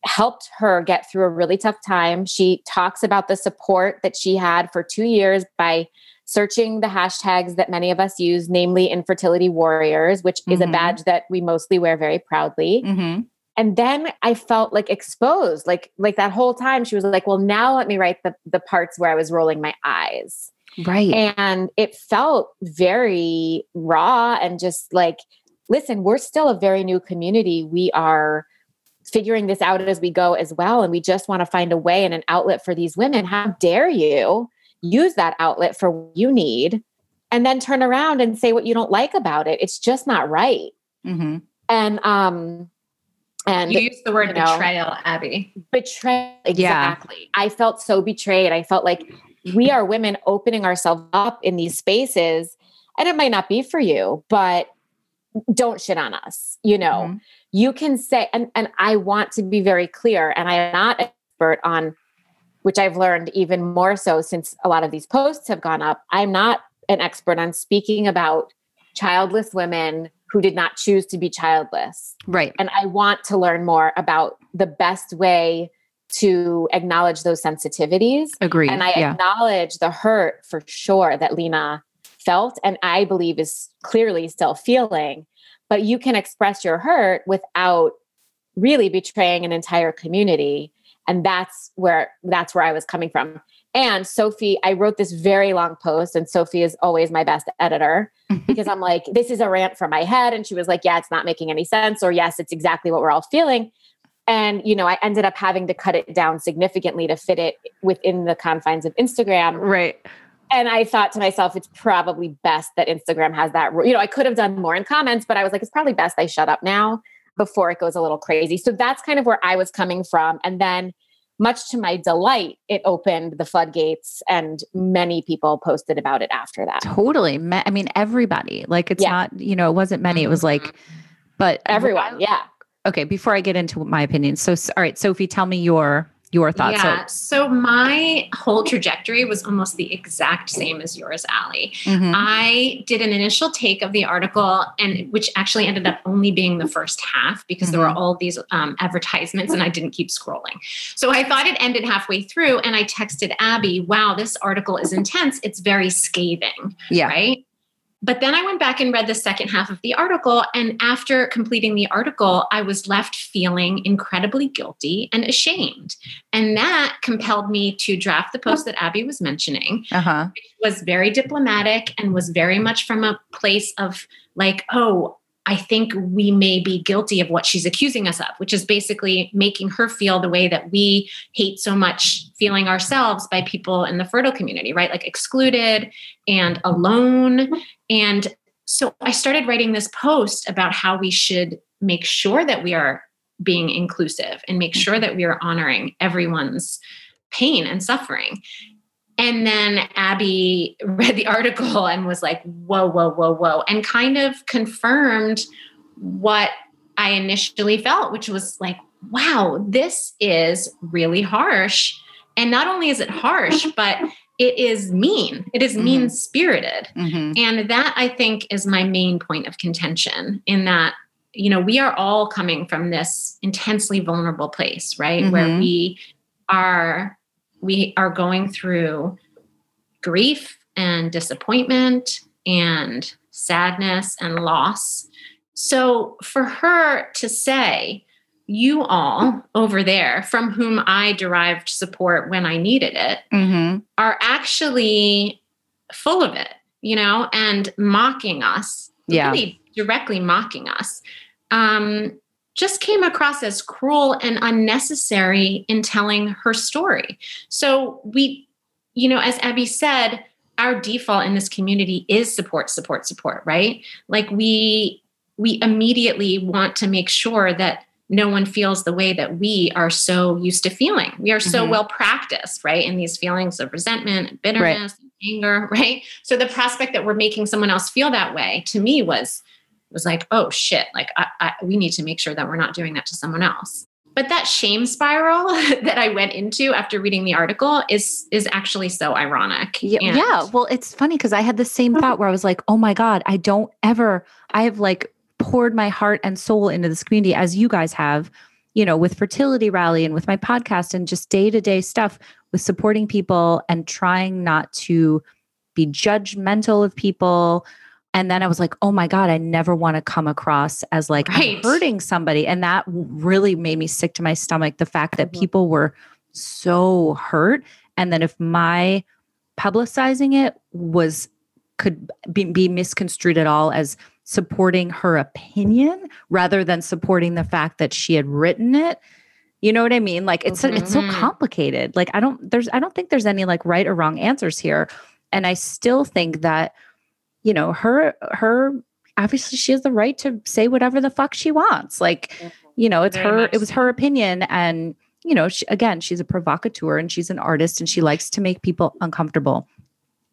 helped 0.04 0.50
her 0.58 0.82
get 0.82 1.10
through 1.10 1.24
a 1.24 1.30
really 1.30 1.56
tough 1.56 1.76
time. 1.86 2.26
She 2.26 2.62
talks 2.68 3.02
about 3.02 3.26
the 3.26 3.36
support 3.36 4.00
that 4.02 4.14
she 4.16 4.36
had 4.36 4.70
for 4.72 4.82
two 4.82 5.04
years 5.04 5.44
by 5.56 5.88
searching 6.26 6.80
the 6.80 6.86
hashtags 6.86 7.56
that 7.56 7.68
many 7.70 7.90
of 7.90 8.00
us 8.00 8.18
use, 8.18 8.48
namely 8.48 8.86
infertility 8.86 9.48
warriors, 9.48 10.22
which 10.22 10.40
is 10.48 10.60
a 10.60 10.64
Mhm. 10.66 10.72
badge 10.72 11.04
that 11.04 11.24
we 11.30 11.40
mostly 11.40 11.78
wear 11.78 11.96
very 11.96 12.18
proudly 12.18 12.82
Mm-hmm. 12.84 13.20
and 13.56 13.76
then 13.76 14.08
i 14.22 14.34
felt 14.34 14.72
like 14.72 14.90
exposed 14.90 15.64
like 15.66 15.92
like 15.96 16.16
that 16.16 16.32
whole 16.32 16.54
time 16.54 16.82
she 16.84 16.96
was 16.96 17.04
like 17.04 17.24
well 17.26 17.38
now 17.38 17.76
let 17.76 17.86
me 17.86 17.96
write 17.98 18.16
the 18.24 18.34
the 18.44 18.58
parts 18.58 18.98
where 18.98 19.10
i 19.12 19.14
was 19.14 19.30
rolling 19.30 19.60
my 19.60 19.72
eyes 19.84 20.50
Right. 20.84 21.12
and 21.38 21.68
it 21.76 21.94
felt 21.94 22.48
very 22.62 23.64
raw 23.74 24.36
and 24.42 24.58
just 24.58 24.92
like 24.92 25.18
listen 25.68 26.02
we're 26.02 26.18
still 26.18 26.48
a 26.48 26.58
very 26.58 26.82
new 26.82 26.98
community 26.98 27.62
we 27.62 27.90
are 27.92 28.44
figuring 29.04 29.46
this 29.46 29.62
out 29.62 29.80
as 29.82 30.00
we 30.00 30.10
go 30.10 30.34
as 30.34 30.52
well 30.54 30.82
and 30.82 30.90
we 30.90 31.00
just 31.00 31.28
want 31.28 31.40
to 31.40 31.46
find 31.46 31.70
a 31.72 31.76
way 31.76 32.04
and 32.04 32.12
an 32.14 32.24
outlet 32.28 32.64
for 32.64 32.74
these 32.74 32.96
women 32.96 33.24
how 33.24 33.54
dare 33.60 33.88
you 33.88 34.48
use 34.84 35.14
that 35.14 35.34
outlet 35.38 35.78
for 35.78 35.90
what 35.90 36.16
you 36.16 36.30
need 36.30 36.82
and 37.30 37.44
then 37.44 37.58
turn 37.58 37.82
around 37.82 38.20
and 38.20 38.38
say 38.38 38.52
what 38.52 38.66
you 38.66 38.74
don't 38.74 38.90
like 38.90 39.14
about 39.14 39.46
it 39.48 39.60
it's 39.62 39.78
just 39.78 40.06
not 40.06 40.28
right 40.28 40.70
mm-hmm. 41.06 41.38
and 41.68 42.00
um 42.04 42.68
and 43.46 43.72
You 43.72 43.80
use 43.80 44.00
the 44.04 44.12
word 44.12 44.28
you 44.28 44.34
know. 44.34 44.44
betrayal, 44.52 44.94
Abby. 45.04 45.52
betrayed 45.72 46.34
Yeah. 46.46 46.92
exactly 46.92 47.30
i 47.34 47.48
felt 47.48 47.80
so 47.80 48.02
betrayed 48.02 48.52
i 48.52 48.62
felt 48.62 48.84
like 48.84 49.12
we 49.54 49.70
are 49.70 49.84
women 49.84 50.16
opening 50.26 50.64
ourselves 50.64 51.02
up 51.12 51.40
in 51.42 51.56
these 51.56 51.76
spaces 51.78 52.56
and 52.98 53.08
it 53.08 53.16
might 53.16 53.30
not 53.30 53.48
be 53.48 53.62
for 53.62 53.80
you 53.80 54.22
but 54.28 54.68
don't 55.52 55.80
shit 55.80 55.98
on 55.98 56.14
us 56.14 56.58
you 56.62 56.78
know 56.78 57.08
Mhm. 57.08 57.20
you 57.52 57.72
can 57.72 57.98
say 57.98 58.28
and 58.32 58.50
and 58.54 58.68
i 58.78 58.96
want 58.96 59.32
to 59.32 59.42
be 59.42 59.60
very 59.60 59.86
clear 59.88 60.32
and 60.36 60.48
i 60.48 60.54
am 60.54 60.72
not 60.72 61.00
an 61.00 61.08
expert 61.08 61.58
on 61.64 61.96
which 62.64 62.78
i've 62.78 62.96
learned 62.96 63.30
even 63.32 63.62
more 63.62 63.96
so 63.96 64.20
since 64.20 64.54
a 64.64 64.68
lot 64.68 64.84
of 64.84 64.90
these 64.90 65.06
posts 65.06 65.48
have 65.48 65.60
gone 65.60 65.80
up 65.80 66.02
i'm 66.10 66.30
not 66.30 66.60
an 66.88 67.00
expert 67.00 67.38
on 67.38 67.52
speaking 67.52 68.06
about 68.06 68.52
childless 68.94 69.54
women 69.54 70.10
who 70.30 70.40
did 70.40 70.54
not 70.54 70.76
choose 70.76 71.06
to 71.06 71.16
be 71.16 71.30
childless 71.30 72.16
Right. 72.26 72.52
and 72.58 72.68
I 72.76 72.86
want 72.86 73.22
to 73.24 73.36
learn 73.38 73.64
more 73.64 73.92
about 73.96 74.38
the 74.52 74.66
best 74.66 75.12
way 75.14 75.70
to 76.18 76.68
acknowledge 76.72 77.22
those 77.22 77.42
sensitivities. 77.42 78.28
Agreed. 78.40 78.70
And 78.70 78.82
I 78.82 78.90
yeah. 78.90 79.12
acknowledge 79.12 79.74
the 79.78 79.90
hurt 79.90 80.44
for 80.48 80.62
sure 80.66 81.16
that 81.16 81.34
Lena 81.34 81.82
felt 82.04 82.58
and 82.62 82.78
I 82.82 83.04
believe 83.04 83.38
is 83.38 83.70
clearly 83.82 84.28
still 84.28 84.54
feeling. 84.54 85.26
But 85.68 85.82
you 85.82 85.98
can 85.98 86.14
express 86.14 86.64
your 86.64 86.78
hurt 86.78 87.22
without 87.26 87.92
really 88.54 88.88
betraying 88.88 89.44
an 89.44 89.52
entire 89.52 89.92
community. 89.92 90.72
And 91.06 91.24
that's 91.24 91.70
where 91.74 92.10
that's 92.22 92.54
where 92.54 92.64
I 92.64 92.72
was 92.72 92.84
coming 92.84 93.10
from. 93.10 93.40
And 93.74 94.06
Sophie, 94.06 94.58
I 94.62 94.72
wrote 94.72 94.96
this 94.96 95.12
very 95.12 95.52
long 95.52 95.76
post, 95.82 96.14
and 96.14 96.28
Sophie 96.28 96.62
is 96.62 96.76
always 96.80 97.10
my 97.10 97.24
best 97.24 97.50
editor 97.58 98.12
because 98.46 98.68
I'm 98.68 98.80
like, 98.80 99.04
this 99.12 99.30
is 99.30 99.40
a 99.40 99.50
rant 99.50 99.76
from 99.76 99.90
my 99.90 100.04
head. 100.04 100.32
And 100.32 100.46
she 100.46 100.54
was 100.54 100.68
like, 100.68 100.82
yeah, 100.84 100.96
it's 100.98 101.10
not 101.10 101.24
making 101.24 101.50
any 101.50 101.64
sense. 101.64 102.02
Or 102.02 102.12
yes, 102.12 102.38
it's 102.38 102.52
exactly 102.52 102.90
what 102.90 103.00
we're 103.00 103.10
all 103.10 103.22
feeling. 103.22 103.72
And, 104.26 104.62
you 104.64 104.74
know, 104.74 104.86
I 104.86 104.96
ended 105.02 105.24
up 105.24 105.36
having 105.36 105.66
to 105.66 105.74
cut 105.74 105.94
it 105.94 106.14
down 106.14 106.38
significantly 106.38 107.06
to 107.08 107.16
fit 107.16 107.38
it 107.38 107.56
within 107.82 108.24
the 108.24 108.34
confines 108.34 108.86
of 108.86 108.94
Instagram. 108.96 109.58
right. 109.60 109.98
And 110.52 110.68
I 110.68 110.84
thought 110.84 111.10
to 111.12 111.18
myself, 111.18 111.56
it's 111.56 111.68
probably 111.74 112.28
best 112.44 112.70
that 112.76 112.86
Instagram 112.86 113.34
has 113.34 113.50
that 113.52 113.72
rule. 113.72 113.86
You 113.86 113.94
know, 113.94 113.98
I 113.98 114.06
could 114.06 114.24
have 114.24 114.36
done 114.36 114.60
more 114.60 114.76
in 114.76 114.84
comments, 114.84 115.24
but 115.26 115.36
I 115.36 115.42
was 115.42 115.52
like, 115.52 115.62
it's 115.62 115.70
probably 115.70 115.94
best 115.94 116.14
I 116.16 116.26
shut 116.26 116.48
up 116.48 116.62
now 116.62 117.02
before 117.36 117.70
it 117.70 117.78
goes 117.78 117.94
a 117.94 118.00
little 118.00 118.18
crazy. 118.18 118.56
So 118.56 118.72
that's 118.72 119.02
kind 119.02 119.18
of 119.18 119.26
where 119.26 119.38
I 119.44 119.56
was 119.56 119.70
coming 119.70 120.04
from. 120.04 120.38
And 120.44 120.60
then, 120.60 120.92
much 121.40 121.68
to 121.70 121.76
my 121.76 121.96
delight, 121.96 122.58
it 122.68 122.80
opened 122.84 123.38
the 123.38 123.44
floodgates 123.44 124.22
and 124.28 124.60
many 124.72 125.20
people 125.22 125.58
posted 125.58 125.98
about 125.98 126.22
it 126.22 126.30
after 126.30 126.64
that. 126.64 126.80
Totally. 126.82 127.34
I 127.34 127.70
mean, 127.70 127.88
everybody. 127.96 128.64
Like, 128.68 128.92
it's 128.92 129.02
Yeah. 129.02 129.10
not. 129.10 129.40
You 129.40 129.56
know, 129.56 129.68
it 129.68 129.74
wasn't 129.74 130.00
many. 130.00 130.22
It 130.22 130.28
was 130.28 130.40
mm-hmm. 130.40 130.64
like, 130.64 130.74
but 131.36 131.60
Everyone, 131.66 132.20
yeah. 132.20 132.42
Okay. 132.86 133.02
Before 133.02 133.34
I 133.34 133.40
get 133.40 133.56
into 133.56 133.84
my 133.84 134.02
opinion, 134.02 134.36
so 134.36 134.54
all 134.76 134.82
right, 134.82 134.96
Sophie, 134.96 135.26
tell 135.26 135.46
me 135.46 135.56
your 135.56 136.08
your 136.34 136.50
thoughts. 136.52 136.82
Yeah. 136.82 137.06
So 137.06 137.48
my 137.48 138.28
whole 138.34 138.64
trajectory 138.64 139.24
was 139.24 139.44
almost 139.44 139.76
the 139.76 139.92
exact 139.94 140.50
same 140.50 140.80
as 140.80 140.98
yours, 140.98 141.24
Allie. 141.28 141.72
Mhm. 141.84 142.12
I 142.14 142.82
did 142.86 143.00
an 143.00 143.10
initial 143.10 143.50
take 143.50 143.80
of 143.82 143.92
the 143.92 144.04
article, 144.04 144.64
and 144.78 145.10
which 145.12 145.30
actually 145.36 145.66
ended 145.66 145.86
up 145.86 146.00
only 146.04 146.32
being 146.32 146.58
the 146.58 146.66
first 146.68 147.00
half 147.04 147.46
because 147.46 147.70
there 147.70 147.80
were 147.80 147.88
all 147.88 148.16
these 148.16 148.36
um, 148.50 148.74
advertisements, 148.80 149.52
and 149.52 149.62
I 149.62 149.68
didn't 149.68 149.92
keep 149.92 150.08
scrolling. 150.08 150.58
So 150.96 151.10
I 151.10 151.22
thought 151.22 151.46
it 151.46 151.56
ended 151.60 151.84
halfway 151.84 152.22
through, 152.22 152.58
and 152.58 152.74
I 152.74 152.82
texted 152.84 153.32
Abby, 153.38 153.80
"Wow, 153.80 154.14
this 154.14 154.36
article 154.36 154.76
is 154.76 154.92
intense. 154.92 155.38
It's 155.42 155.60
very 155.60 155.88
scathing." 155.88 156.74
yeah. 156.90 157.06
right? 157.06 157.44
But 158.04 158.20
then 158.20 158.34
I 158.34 158.44
went 158.44 158.60
back 158.60 158.80
and 158.80 158.92
read 158.92 159.06
the 159.06 159.14
second 159.14 159.48
half 159.48 159.70
of 159.70 159.80
the 159.82 159.94
article. 159.94 160.44
And 160.54 160.76
after 160.82 161.26
completing 161.28 161.74
the 161.74 161.86
article, 161.90 162.46
I 162.52 162.60
was 162.60 162.86
left 162.86 163.16
feeling 163.16 163.82
incredibly 163.86 164.48
guilty 164.48 165.08
and 165.10 165.24
ashamed. 165.24 165.96
And 166.32 166.54
that 166.56 166.98
compelled 167.02 167.48
me 167.50 167.74
to 167.76 167.96
draft 167.96 168.34
the 168.34 168.38
post 168.38 168.66
that 168.66 168.80
Abby 168.82 169.04
was 169.04 169.22
mentioning, 169.22 169.86
Uh 169.90 170.00
huh. 170.02 170.26
which 170.34 170.74
was 170.74 170.82
very 170.82 171.10
diplomatic 171.10 171.94
and 171.98 172.12
was 172.12 172.28
very 172.28 172.58
much 172.58 172.86
from 172.86 173.04
a 173.04 173.18
place 173.32 173.72
of 173.78 174.06
like, 174.36 174.64
oh, 174.70 175.16
I 175.46 175.56
think 175.56 175.92
we 175.96 176.30
may 176.30 176.60
be 176.60 176.82
guilty 176.82 177.20
of 177.20 177.28
what 177.28 177.44
she's 177.44 177.66
accusing 177.66 178.08
us 178.08 178.18
of, 178.18 178.28
which 178.38 178.52
is 178.52 178.64
basically 178.64 179.30
making 179.34 179.68
her 179.70 179.88
feel 179.88 180.18
the 180.18 180.28
way 180.28 180.48
that 180.48 180.70
we 180.70 181.10
hate 181.32 181.58
so 181.58 181.76
much 181.76 182.26
feeling 182.36 182.66
ourselves 182.66 183.28
by 183.30 183.42
people 183.42 183.84
in 183.84 183.98
the 183.98 184.06
fertile 184.06 184.32
community, 184.32 184.72
right? 184.72 184.90
Like 184.90 185.06
excluded 185.06 185.92
and 186.26 186.60
alone. 186.64 187.50
And 187.90 188.34
so 188.64 188.94
I 189.02 189.10
started 189.10 189.46
writing 189.46 189.72
this 189.72 189.88
post 189.88 190.48
about 190.48 190.72
how 190.72 190.96
we 190.96 191.10
should 191.10 191.58
make 191.80 192.04
sure 192.06 192.44
that 192.46 192.62
we 192.62 192.72
are 192.72 193.02
being 193.42 193.68
inclusive 193.68 194.42
and 194.48 194.58
make 194.58 194.74
sure 194.74 194.98
that 194.98 195.16
we 195.16 195.24
are 195.24 195.38
honoring 195.42 195.94
everyone's 196.00 196.80
pain 197.30 197.66
and 197.66 197.82
suffering. 197.82 198.40
And 199.18 199.46
then 199.46 199.88
Abby 199.94 200.76
read 200.84 201.16
the 201.16 201.26
article 201.26 201.86
and 201.86 202.06
was 202.06 202.22
like, 202.22 202.42
whoa, 202.42 202.86
whoa, 202.86 203.10
whoa, 203.10 203.32
whoa, 203.34 203.62
and 203.68 203.84
kind 203.84 204.18
of 204.18 204.46
confirmed 204.46 205.44
what 205.96 206.50
I 206.96 207.10
initially 207.10 207.78
felt, 207.78 208.12
which 208.12 208.28
was 208.28 208.56
like, 208.60 208.76
wow, 209.10 209.64
this 209.68 210.14
is 210.20 210.72
really 210.80 211.22
harsh. 211.22 211.94
And 212.36 212.50
not 212.50 212.66
only 212.66 212.88
is 212.88 213.00
it 213.00 213.10
harsh, 213.10 213.66
but 213.76 213.98
it 214.38 214.58
is 214.58 214.90
mean. 214.92 215.44
It 215.54 215.62
is 215.62 215.76
Mhm. 215.76 215.82
mean 215.84 216.10
spirited. 216.10 216.88
Mhm. 216.96 217.38
And 217.38 217.70
that 217.70 217.94
I 217.96 218.08
think 218.08 218.46
is 218.50 218.66
my 218.66 218.82
main 218.82 219.18
point 219.20 219.46
of 219.46 219.58
contention 219.58 220.42
in 220.46 220.64
that, 220.64 220.94
you 221.32 221.50
know, 221.50 221.60
we 221.60 221.78
are 221.78 221.92
all 221.92 222.26
coming 222.26 222.66
from 222.66 222.90
this 222.90 223.38
intensely 223.42 224.00
vulnerable 224.00 224.48
place, 224.48 224.98
right? 224.98 225.30
Where 225.30 225.46
Mhm. 225.46 225.58
we 225.60 225.98
are 226.48 227.16
we 227.64 227.94
are 227.96 228.10
going 228.10 228.48
through 228.52 229.16
grief 230.02 230.58
and 230.76 231.10
disappointment 231.10 232.20
and 232.46 233.14
sadness 233.30 234.16
and 234.20 234.36
loss. 234.36 235.08
So 235.54 236.16
for 236.22 236.44
her 236.44 237.10
to 237.14 237.28
say, 237.28 238.04
you 238.46 238.82
all 238.82 239.42
over 239.54 239.82
there 239.82 240.22
from 240.24 240.50
whom 240.50 240.82
I 240.86 241.14
derived 241.14 241.70
support 241.70 242.28
when 242.28 242.44
I 242.44 242.58
needed 242.58 242.92
it 242.94 243.20
Mhm. 243.32 243.82
are 243.96 244.18
actually 244.20 245.40
full 245.94 246.22
of 246.22 246.34
it, 246.34 246.52
you 246.82 246.94
know, 246.96 247.30
and 247.32 247.72
mocking 247.78 248.42
us, 248.42 248.90
Yeah. 249.08 249.30
really 249.30 249.58
directly 249.74 250.20
mocking 250.20 250.68
us, 250.68 251.00
um, 251.50 252.12
just 252.54 252.80
came 252.80 253.02
across 253.02 253.42
as 253.42 253.62
cruel 253.62 254.14
and 254.22 254.38
unnecessary 254.42 255.64
in 255.68 255.82
telling 255.82 256.28
her 256.28 256.54
story. 256.54 257.18
So 257.48 258.00
we, 258.04 258.48
you 258.94 259.08
know, 259.08 259.18
as 259.18 259.38
Abby 259.38 259.66
said, 259.66 260.24
our 260.58 260.80
default 260.80 261.26
in 261.26 261.34
this 261.34 261.48
community 261.48 262.06
is 262.08 262.34
support, 262.34 262.70
support, 262.70 263.06
support, 263.06 263.42
right? 263.44 263.84
Like 264.08 264.30
we 264.30 265.02
we 265.36 265.58
immediately 265.62 266.38
want 266.38 266.76
to 266.76 266.86
make 266.86 267.08
sure 267.08 267.52
that 267.52 267.84
no 268.08 268.28
one 268.28 268.46
feels 268.46 268.84
the 268.84 268.92
way 268.92 269.12
that 269.12 269.38
we 269.40 269.72
are 269.74 269.90
so 269.90 270.36
used 270.36 270.62
to 270.62 270.70
feeling. 270.70 271.12
We 271.18 271.32
are 271.32 271.40
so 271.40 271.66
Mhm. 271.66 271.70
well 271.70 271.84
practiced, 271.86 272.62
right? 272.62 272.84
In 272.84 272.96
these 272.96 273.16
feelings 273.16 273.58
of 273.58 273.72
resentment, 273.72 274.30
and 274.30 274.42
bitterness, 274.42 274.94
and 275.00 275.10
anger, 275.28 275.68
right? 275.72 276.02
So 276.22 276.36
the 276.36 276.46
prospect 276.46 276.92
that 276.92 277.04
we're 277.04 277.14
making 277.14 277.46
someone 277.46 277.70
else 277.70 277.90
feel 277.90 278.12
that 278.12 278.32
way 278.32 278.62
to 278.68 278.78
me 278.78 279.02
was 279.02 279.42
was 279.94 280.04
like, 280.04 280.26
oh 280.30 280.50
shit, 280.50 280.88
like 280.94 281.08
I, 281.16 281.26
I, 281.40 281.52
we 281.62 281.78
need 281.78 281.92
to 281.92 282.02
make 282.02 282.20
sure 282.20 282.34
that 282.34 282.46
we're 282.46 282.56
not 282.56 282.74
doing 282.74 282.92
that 282.94 283.06
to 283.06 283.14
someone 283.16 283.42
else. 283.42 283.86
But 284.14 284.28
that 284.28 284.46
shame 284.46 284.86
spiral 284.86 285.48
that 285.82 285.98
I 285.98 286.08
went 286.08 286.32
into 286.32 286.72
after 286.74 287.00
reading 287.00 287.24
the 287.24 287.34
article 287.34 287.82
is 287.88 288.26
is 288.30 288.46
actually 288.52 288.90
so 288.90 289.16
ironic. 289.16 289.82
Yeah, 289.82 290.00
And- 290.02 290.16
yeah. 290.16 290.44
Well, 290.52 290.66
it's 290.70 290.94
funny 290.94 291.16
because 291.16 291.32
I 291.32 291.40
had 291.40 291.56
the 291.56 291.64
same 291.64 291.94
thought 291.94 292.18
where 292.18 292.28
I 292.28 292.32
was 292.32 292.44
like, 292.44 292.62
oh 292.68 292.76
my 292.76 292.92
God, 292.94 293.22
I 293.26 293.38
don't 293.38 293.72
ever, 293.82 294.24
I 294.50 294.62
have 294.64 294.78
like 294.78 295.12
poured 295.38 295.74
my 295.74 295.88
heart 295.88 296.20
and 296.22 296.38
soul 296.38 296.68
into 296.68 296.88
this 296.88 297.02
community 297.02 297.34
as 297.34 297.56
you 297.56 297.66
guys 297.68 297.92
have, 297.94 298.30
you 298.74 298.84
know, 298.84 298.96
with 298.96 299.18
Fertility 299.18 299.68
Rally 299.70 300.04
and 300.04 300.14
with 300.14 300.26
my 300.28 300.36
podcast 300.36 300.94
and 300.94 301.08
just 301.08 301.28
day 301.28 301.50
to 301.50 301.60
day 301.60 301.80
stuff 301.80 302.18
with 302.52 302.60
supporting 302.60 303.08
people 303.08 303.62
and 303.68 303.86
trying 303.86 304.44
not 304.44 304.72
to 304.74 305.22
be 305.74 305.86
judgmental 305.88 306.84
of 306.84 306.94
people. 306.94 307.66
And 308.14 308.30
then 308.30 308.42
I 308.42 308.46
was 308.46 308.60
like, 308.60 308.74
oh 308.80 308.92
my 308.92 309.08
God, 309.08 309.28
I 309.28 309.38
never 309.38 309.74
want 309.74 309.96
to 309.96 310.00
come 310.00 310.26
across 310.28 310.84
as 310.92 311.10
like 311.10 311.28
Right. 311.28 311.62
hurting 311.64 311.98
somebody. 312.00 312.46
And 312.46 312.62
that 312.62 312.84
really 312.86 313.56
made 313.56 313.76
me 313.78 313.88
sick 313.88 314.14
to 314.14 314.22
my 314.22 314.34
stomach. 314.34 314.76
The 314.78 314.86
fact 314.86 315.16
that 315.16 315.32
Mhm. 315.32 315.40
people 315.40 315.68
were 315.68 315.94
so 316.32 317.14
hurt. 317.14 317.64
And 317.96 318.12
then 318.12 318.22
if 318.22 318.38
my 318.38 319.02
publicizing 319.58 320.34
it 320.34 320.54
was 320.72 321.28
could 321.76 322.08
be, 322.32 322.44
be 322.44 322.68
misconstrued 322.68 323.36
at 323.36 323.48
all 323.48 323.72
as 323.72 323.96
supporting 324.22 324.90
her 324.90 325.16
opinion 325.16 326.08
rather 326.30 326.62
than 326.64 326.80
supporting 326.80 327.34
the 327.34 327.42
fact 327.44 327.78
that 327.78 327.92
she 327.92 328.14
had 328.14 328.26
written 328.26 328.74
it 328.76 328.98
you 329.60 329.72
know 329.72 329.82
what 329.82 329.92
i 329.92 329.98
mean 330.00 330.24
like 330.24 330.44
it's 330.44 330.62
it's 330.64 330.92
so 330.92 331.02
Mhm. 331.02 331.10
complicated 331.10 331.94
like 331.96 332.10
i 332.14 332.20
don't 332.20 332.50
there's 332.50 332.68
i 332.72 332.78
don't 332.78 332.94
think 332.94 333.10
there's 333.10 333.26
any 333.26 333.44
like 333.44 333.64
right 333.64 333.86
or 333.86 333.94
wrong 333.94 334.18
answers 334.20 334.58
here 334.58 334.88
and 335.32 335.46
i 335.46 335.52
still 335.54 336.04
think 336.04 336.40
that 336.42 336.72
you 337.44 337.54
know 337.54 337.72
her 337.72 338.14
her 338.32 338.72
obviously 339.16 339.56
she 339.56 339.70
has 339.70 339.82
the 339.82 339.92
right 339.92 340.18
to 340.18 340.40
say 340.44 340.66
whatever 340.66 341.00
the 341.00 341.10
fuck 341.10 341.34
she 341.34 341.52
wants. 341.52 342.00
Like 342.00 342.34
you 342.74 342.88
know 342.88 343.04
it's 343.04 343.16
Very 343.16 343.42
her 343.42 343.48
it 343.52 343.60
was 343.60 343.70
her 343.70 343.88
opinion. 343.88 344.42
And 344.44 344.96
you 345.24 345.34
know 345.34 345.48
she, 345.48 345.64
again 345.68 346.00
she's 346.00 346.20
a 346.20 346.24
provocateur 346.24 346.98
and 346.98 347.12
she's 347.12 347.30
an 347.30 347.38
artist 347.38 347.80
and 347.80 347.88
she 347.88 348.00
likes 348.00 348.28
to 348.30 348.40
make 348.40 348.62
people 348.62 348.96
uncomfortable. 349.00 349.68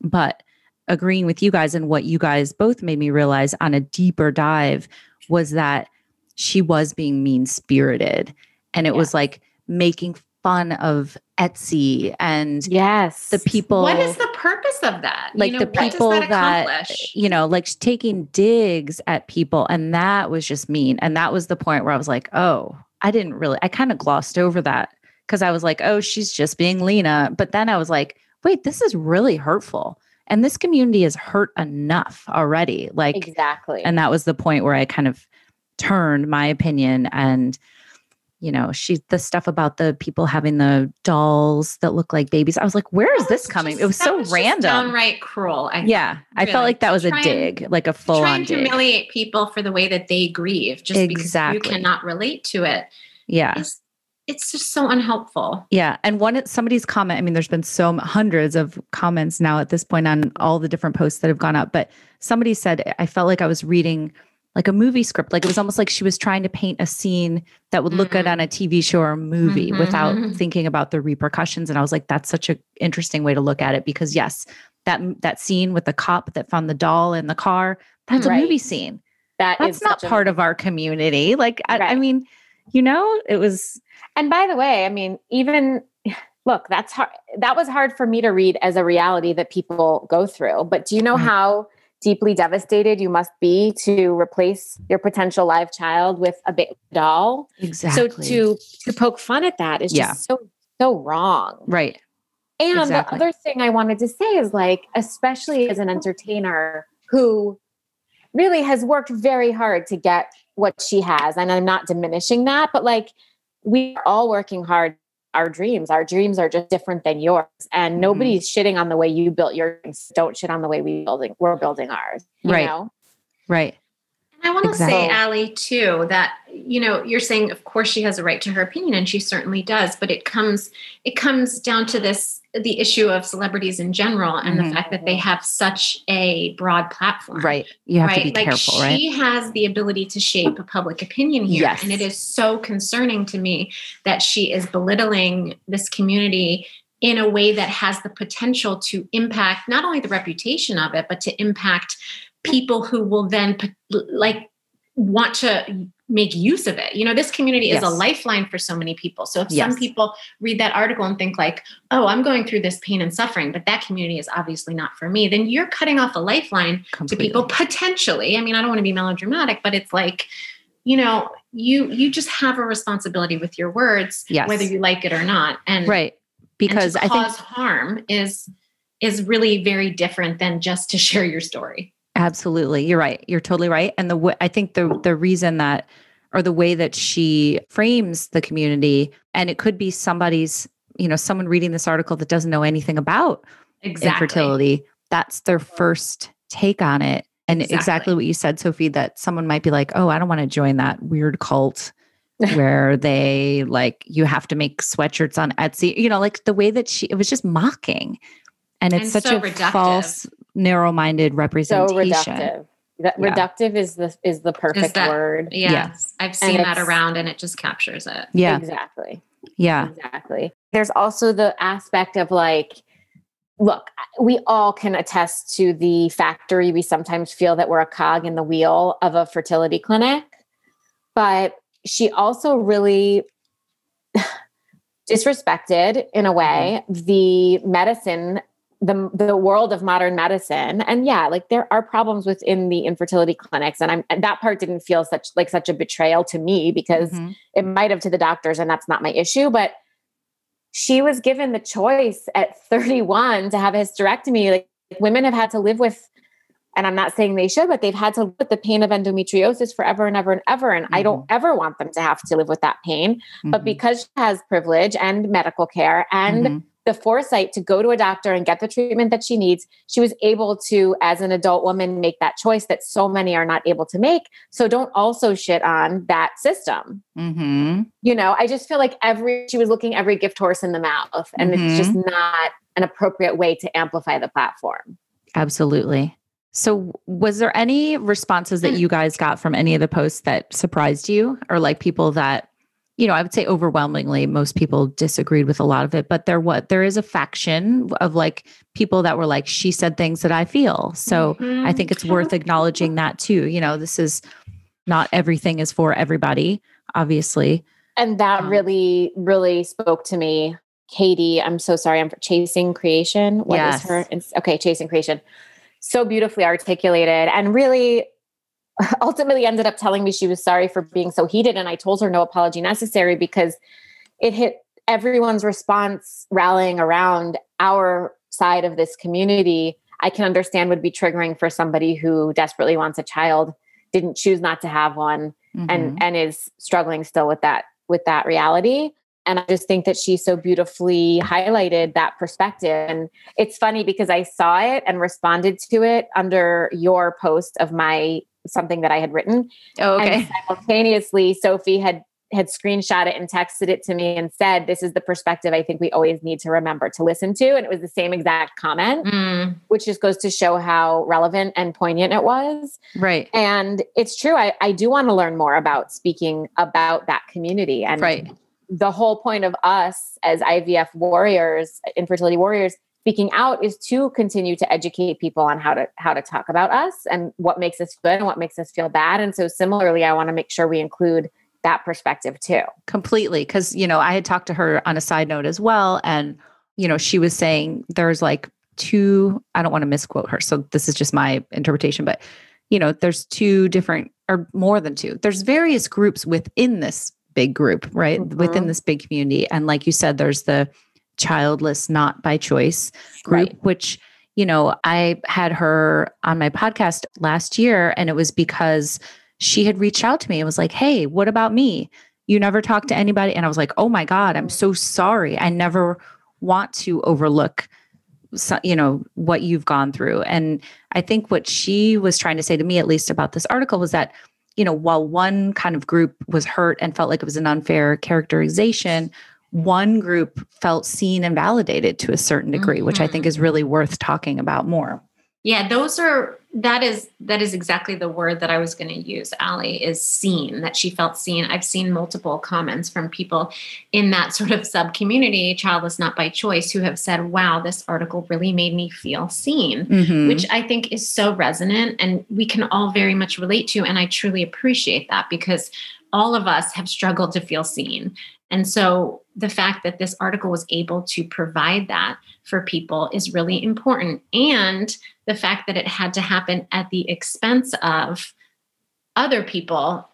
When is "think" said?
161.18-161.38, 177.14-177.26, 184.48-184.74, 301.74-301.90, 339.68-339.84, 355.62-355.82, 421.02-421.30, 433.08-433.26, 450.62-450.92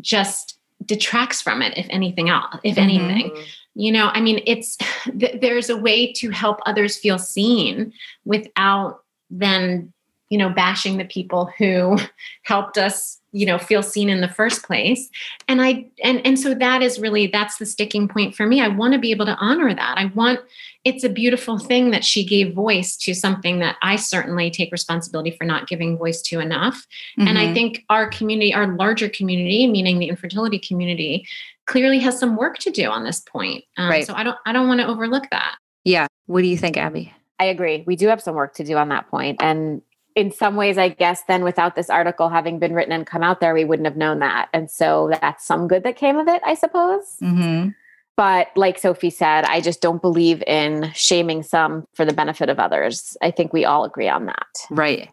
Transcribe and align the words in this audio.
just 0.00 0.58
detracts 0.84 1.40
from 1.40 1.62
it, 1.62 1.76
if 1.78 1.86
anything 1.90 2.28
else, 2.28 2.56
if 2.64 2.76
Mhm. 2.76 2.82
anything. 2.82 3.36
You 3.74 3.92
know, 3.92 4.08
I 4.12 4.20
mean, 4.20 4.42
it's 4.46 4.76
th- 5.18 5.40
there's 5.40 5.70
a 5.70 5.76
way 5.76 6.12
to 6.14 6.30
help 6.30 6.58
others 6.66 6.96
feel 6.96 7.18
seen 7.18 7.92
without 8.24 9.02
then, 9.30 9.92
you 10.28 10.38
know, 10.38 10.48
bashing 10.50 10.96
the 10.96 11.04
people 11.04 11.50
who 11.58 11.98
helped 12.42 12.78
us, 12.78 13.20
you 13.36 13.44
know, 13.44 13.58
feel 13.58 13.82
seen 13.82 14.08
in 14.08 14.22
the 14.22 14.28
first 14.28 14.62
place. 14.62 15.10
And 15.46 15.60
I 15.60 15.86
and 16.02 16.24
and 16.26 16.38
so 16.40 16.54
that 16.54 16.80
is 16.82 16.98
really 16.98 17.26
that's 17.26 17.58
the 17.58 17.66
sticking 17.66 18.08
point 18.08 18.34
for 18.34 18.46
me. 18.46 18.62
I 18.62 18.68
want 18.68 18.94
to 18.94 18.98
be 18.98 19.10
able 19.10 19.26
to 19.26 19.36
honor 19.36 19.74
that. 19.74 19.98
I 19.98 20.06
want 20.14 20.40
it's 20.84 21.04
a 21.04 21.08
beautiful 21.10 21.58
thing 21.58 21.90
that 21.90 22.02
she 22.04 22.24
gave 22.24 22.54
voice 22.54 22.96
to 22.98 23.12
something 23.12 23.58
that 23.58 23.76
I 23.82 23.96
certainly 23.96 24.50
take 24.50 24.72
responsibility 24.72 25.32
for 25.32 25.44
not 25.44 25.68
giving 25.68 25.98
voice 25.98 26.22
to 26.22 26.40
enough. 26.40 26.86
And 27.18 27.38
I 27.38 27.46
Mhm. 27.48 27.54
think 27.54 27.84
our 27.90 28.08
community, 28.08 28.54
our 28.54 28.74
larger 28.76 29.08
community, 29.08 29.66
meaning 29.66 29.98
the 29.98 30.08
infertility 30.08 30.58
community, 30.60 31.26
clearly 31.66 31.98
has 31.98 32.18
some 32.18 32.36
work 32.36 32.56
to 32.58 32.70
do 32.70 32.88
on 32.88 33.02
this 33.04 33.20
point. 33.20 33.64
Um, 33.76 33.90
Right. 33.90 34.06
So 34.06 34.14
I 34.14 34.22
don't, 34.22 34.38
I 34.46 34.52
don't 34.52 34.68
want 34.68 34.80
to 34.80 34.86
overlook 34.86 35.24
that. 35.30 35.56
yeah. 35.84 36.06
What 36.26 36.42
do 36.42 36.46
you 36.48 36.56
think, 36.56 36.76
Abby? 36.76 37.12
I 37.38 37.46
agree. 37.46 37.82
We 37.86 37.96
do 37.96 38.06
have 38.08 38.22
some 38.22 38.34
work 38.36 38.54
to 38.54 38.64
do 38.64 38.76
on 38.76 38.88
that 38.90 39.08
point. 39.08 39.36
And 39.40 39.82
in 40.16 40.32
some 40.32 40.56
ways, 40.56 40.78
I 40.78 40.88
guess 40.88 41.22
then 41.28 41.44
without 41.44 41.76
this 41.76 41.90
article 41.90 42.30
having 42.30 42.58
been 42.58 42.74
written 42.74 42.92
and 42.92 43.06
come 43.06 43.22
out 43.22 43.40
there, 43.40 43.52
we 43.52 43.66
wouldn't 43.66 43.86
have 43.86 43.98
known 43.98 44.18
that. 44.20 44.48
And 44.54 44.70
so 44.70 45.10
that's 45.20 45.46
some 45.46 45.68
good 45.68 45.82
that 45.84 45.96
came 45.96 46.16
of 46.16 46.26
it, 46.26 46.40
I 46.44 46.54
suppose. 46.54 47.16
Mm-hmm. 47.22 47.68
But 48.16 48.48
like 48.56 48.78
Sophie 48.78 49.10
said, 49.10 49.44
I 49.44 49.60
just 49.60 49.82
don't 49.82 50.00
believe 50.00 50.42
in 50.46 50.90
shaming 50.94 51.42
some 51.42 51.86
for 51.92 52.06
the 52.06 52.14
benefit 52.14 52.48
of 52.48 52.58
others. 52.58 53.14
I 53.20 53.30
think 53.30 53.52
we 53.52 53.66
all 53.66 53.84
agree 53.84 54.08
on 54.08 54.24
that. 54.24 54.56
Right. 54.70 55.10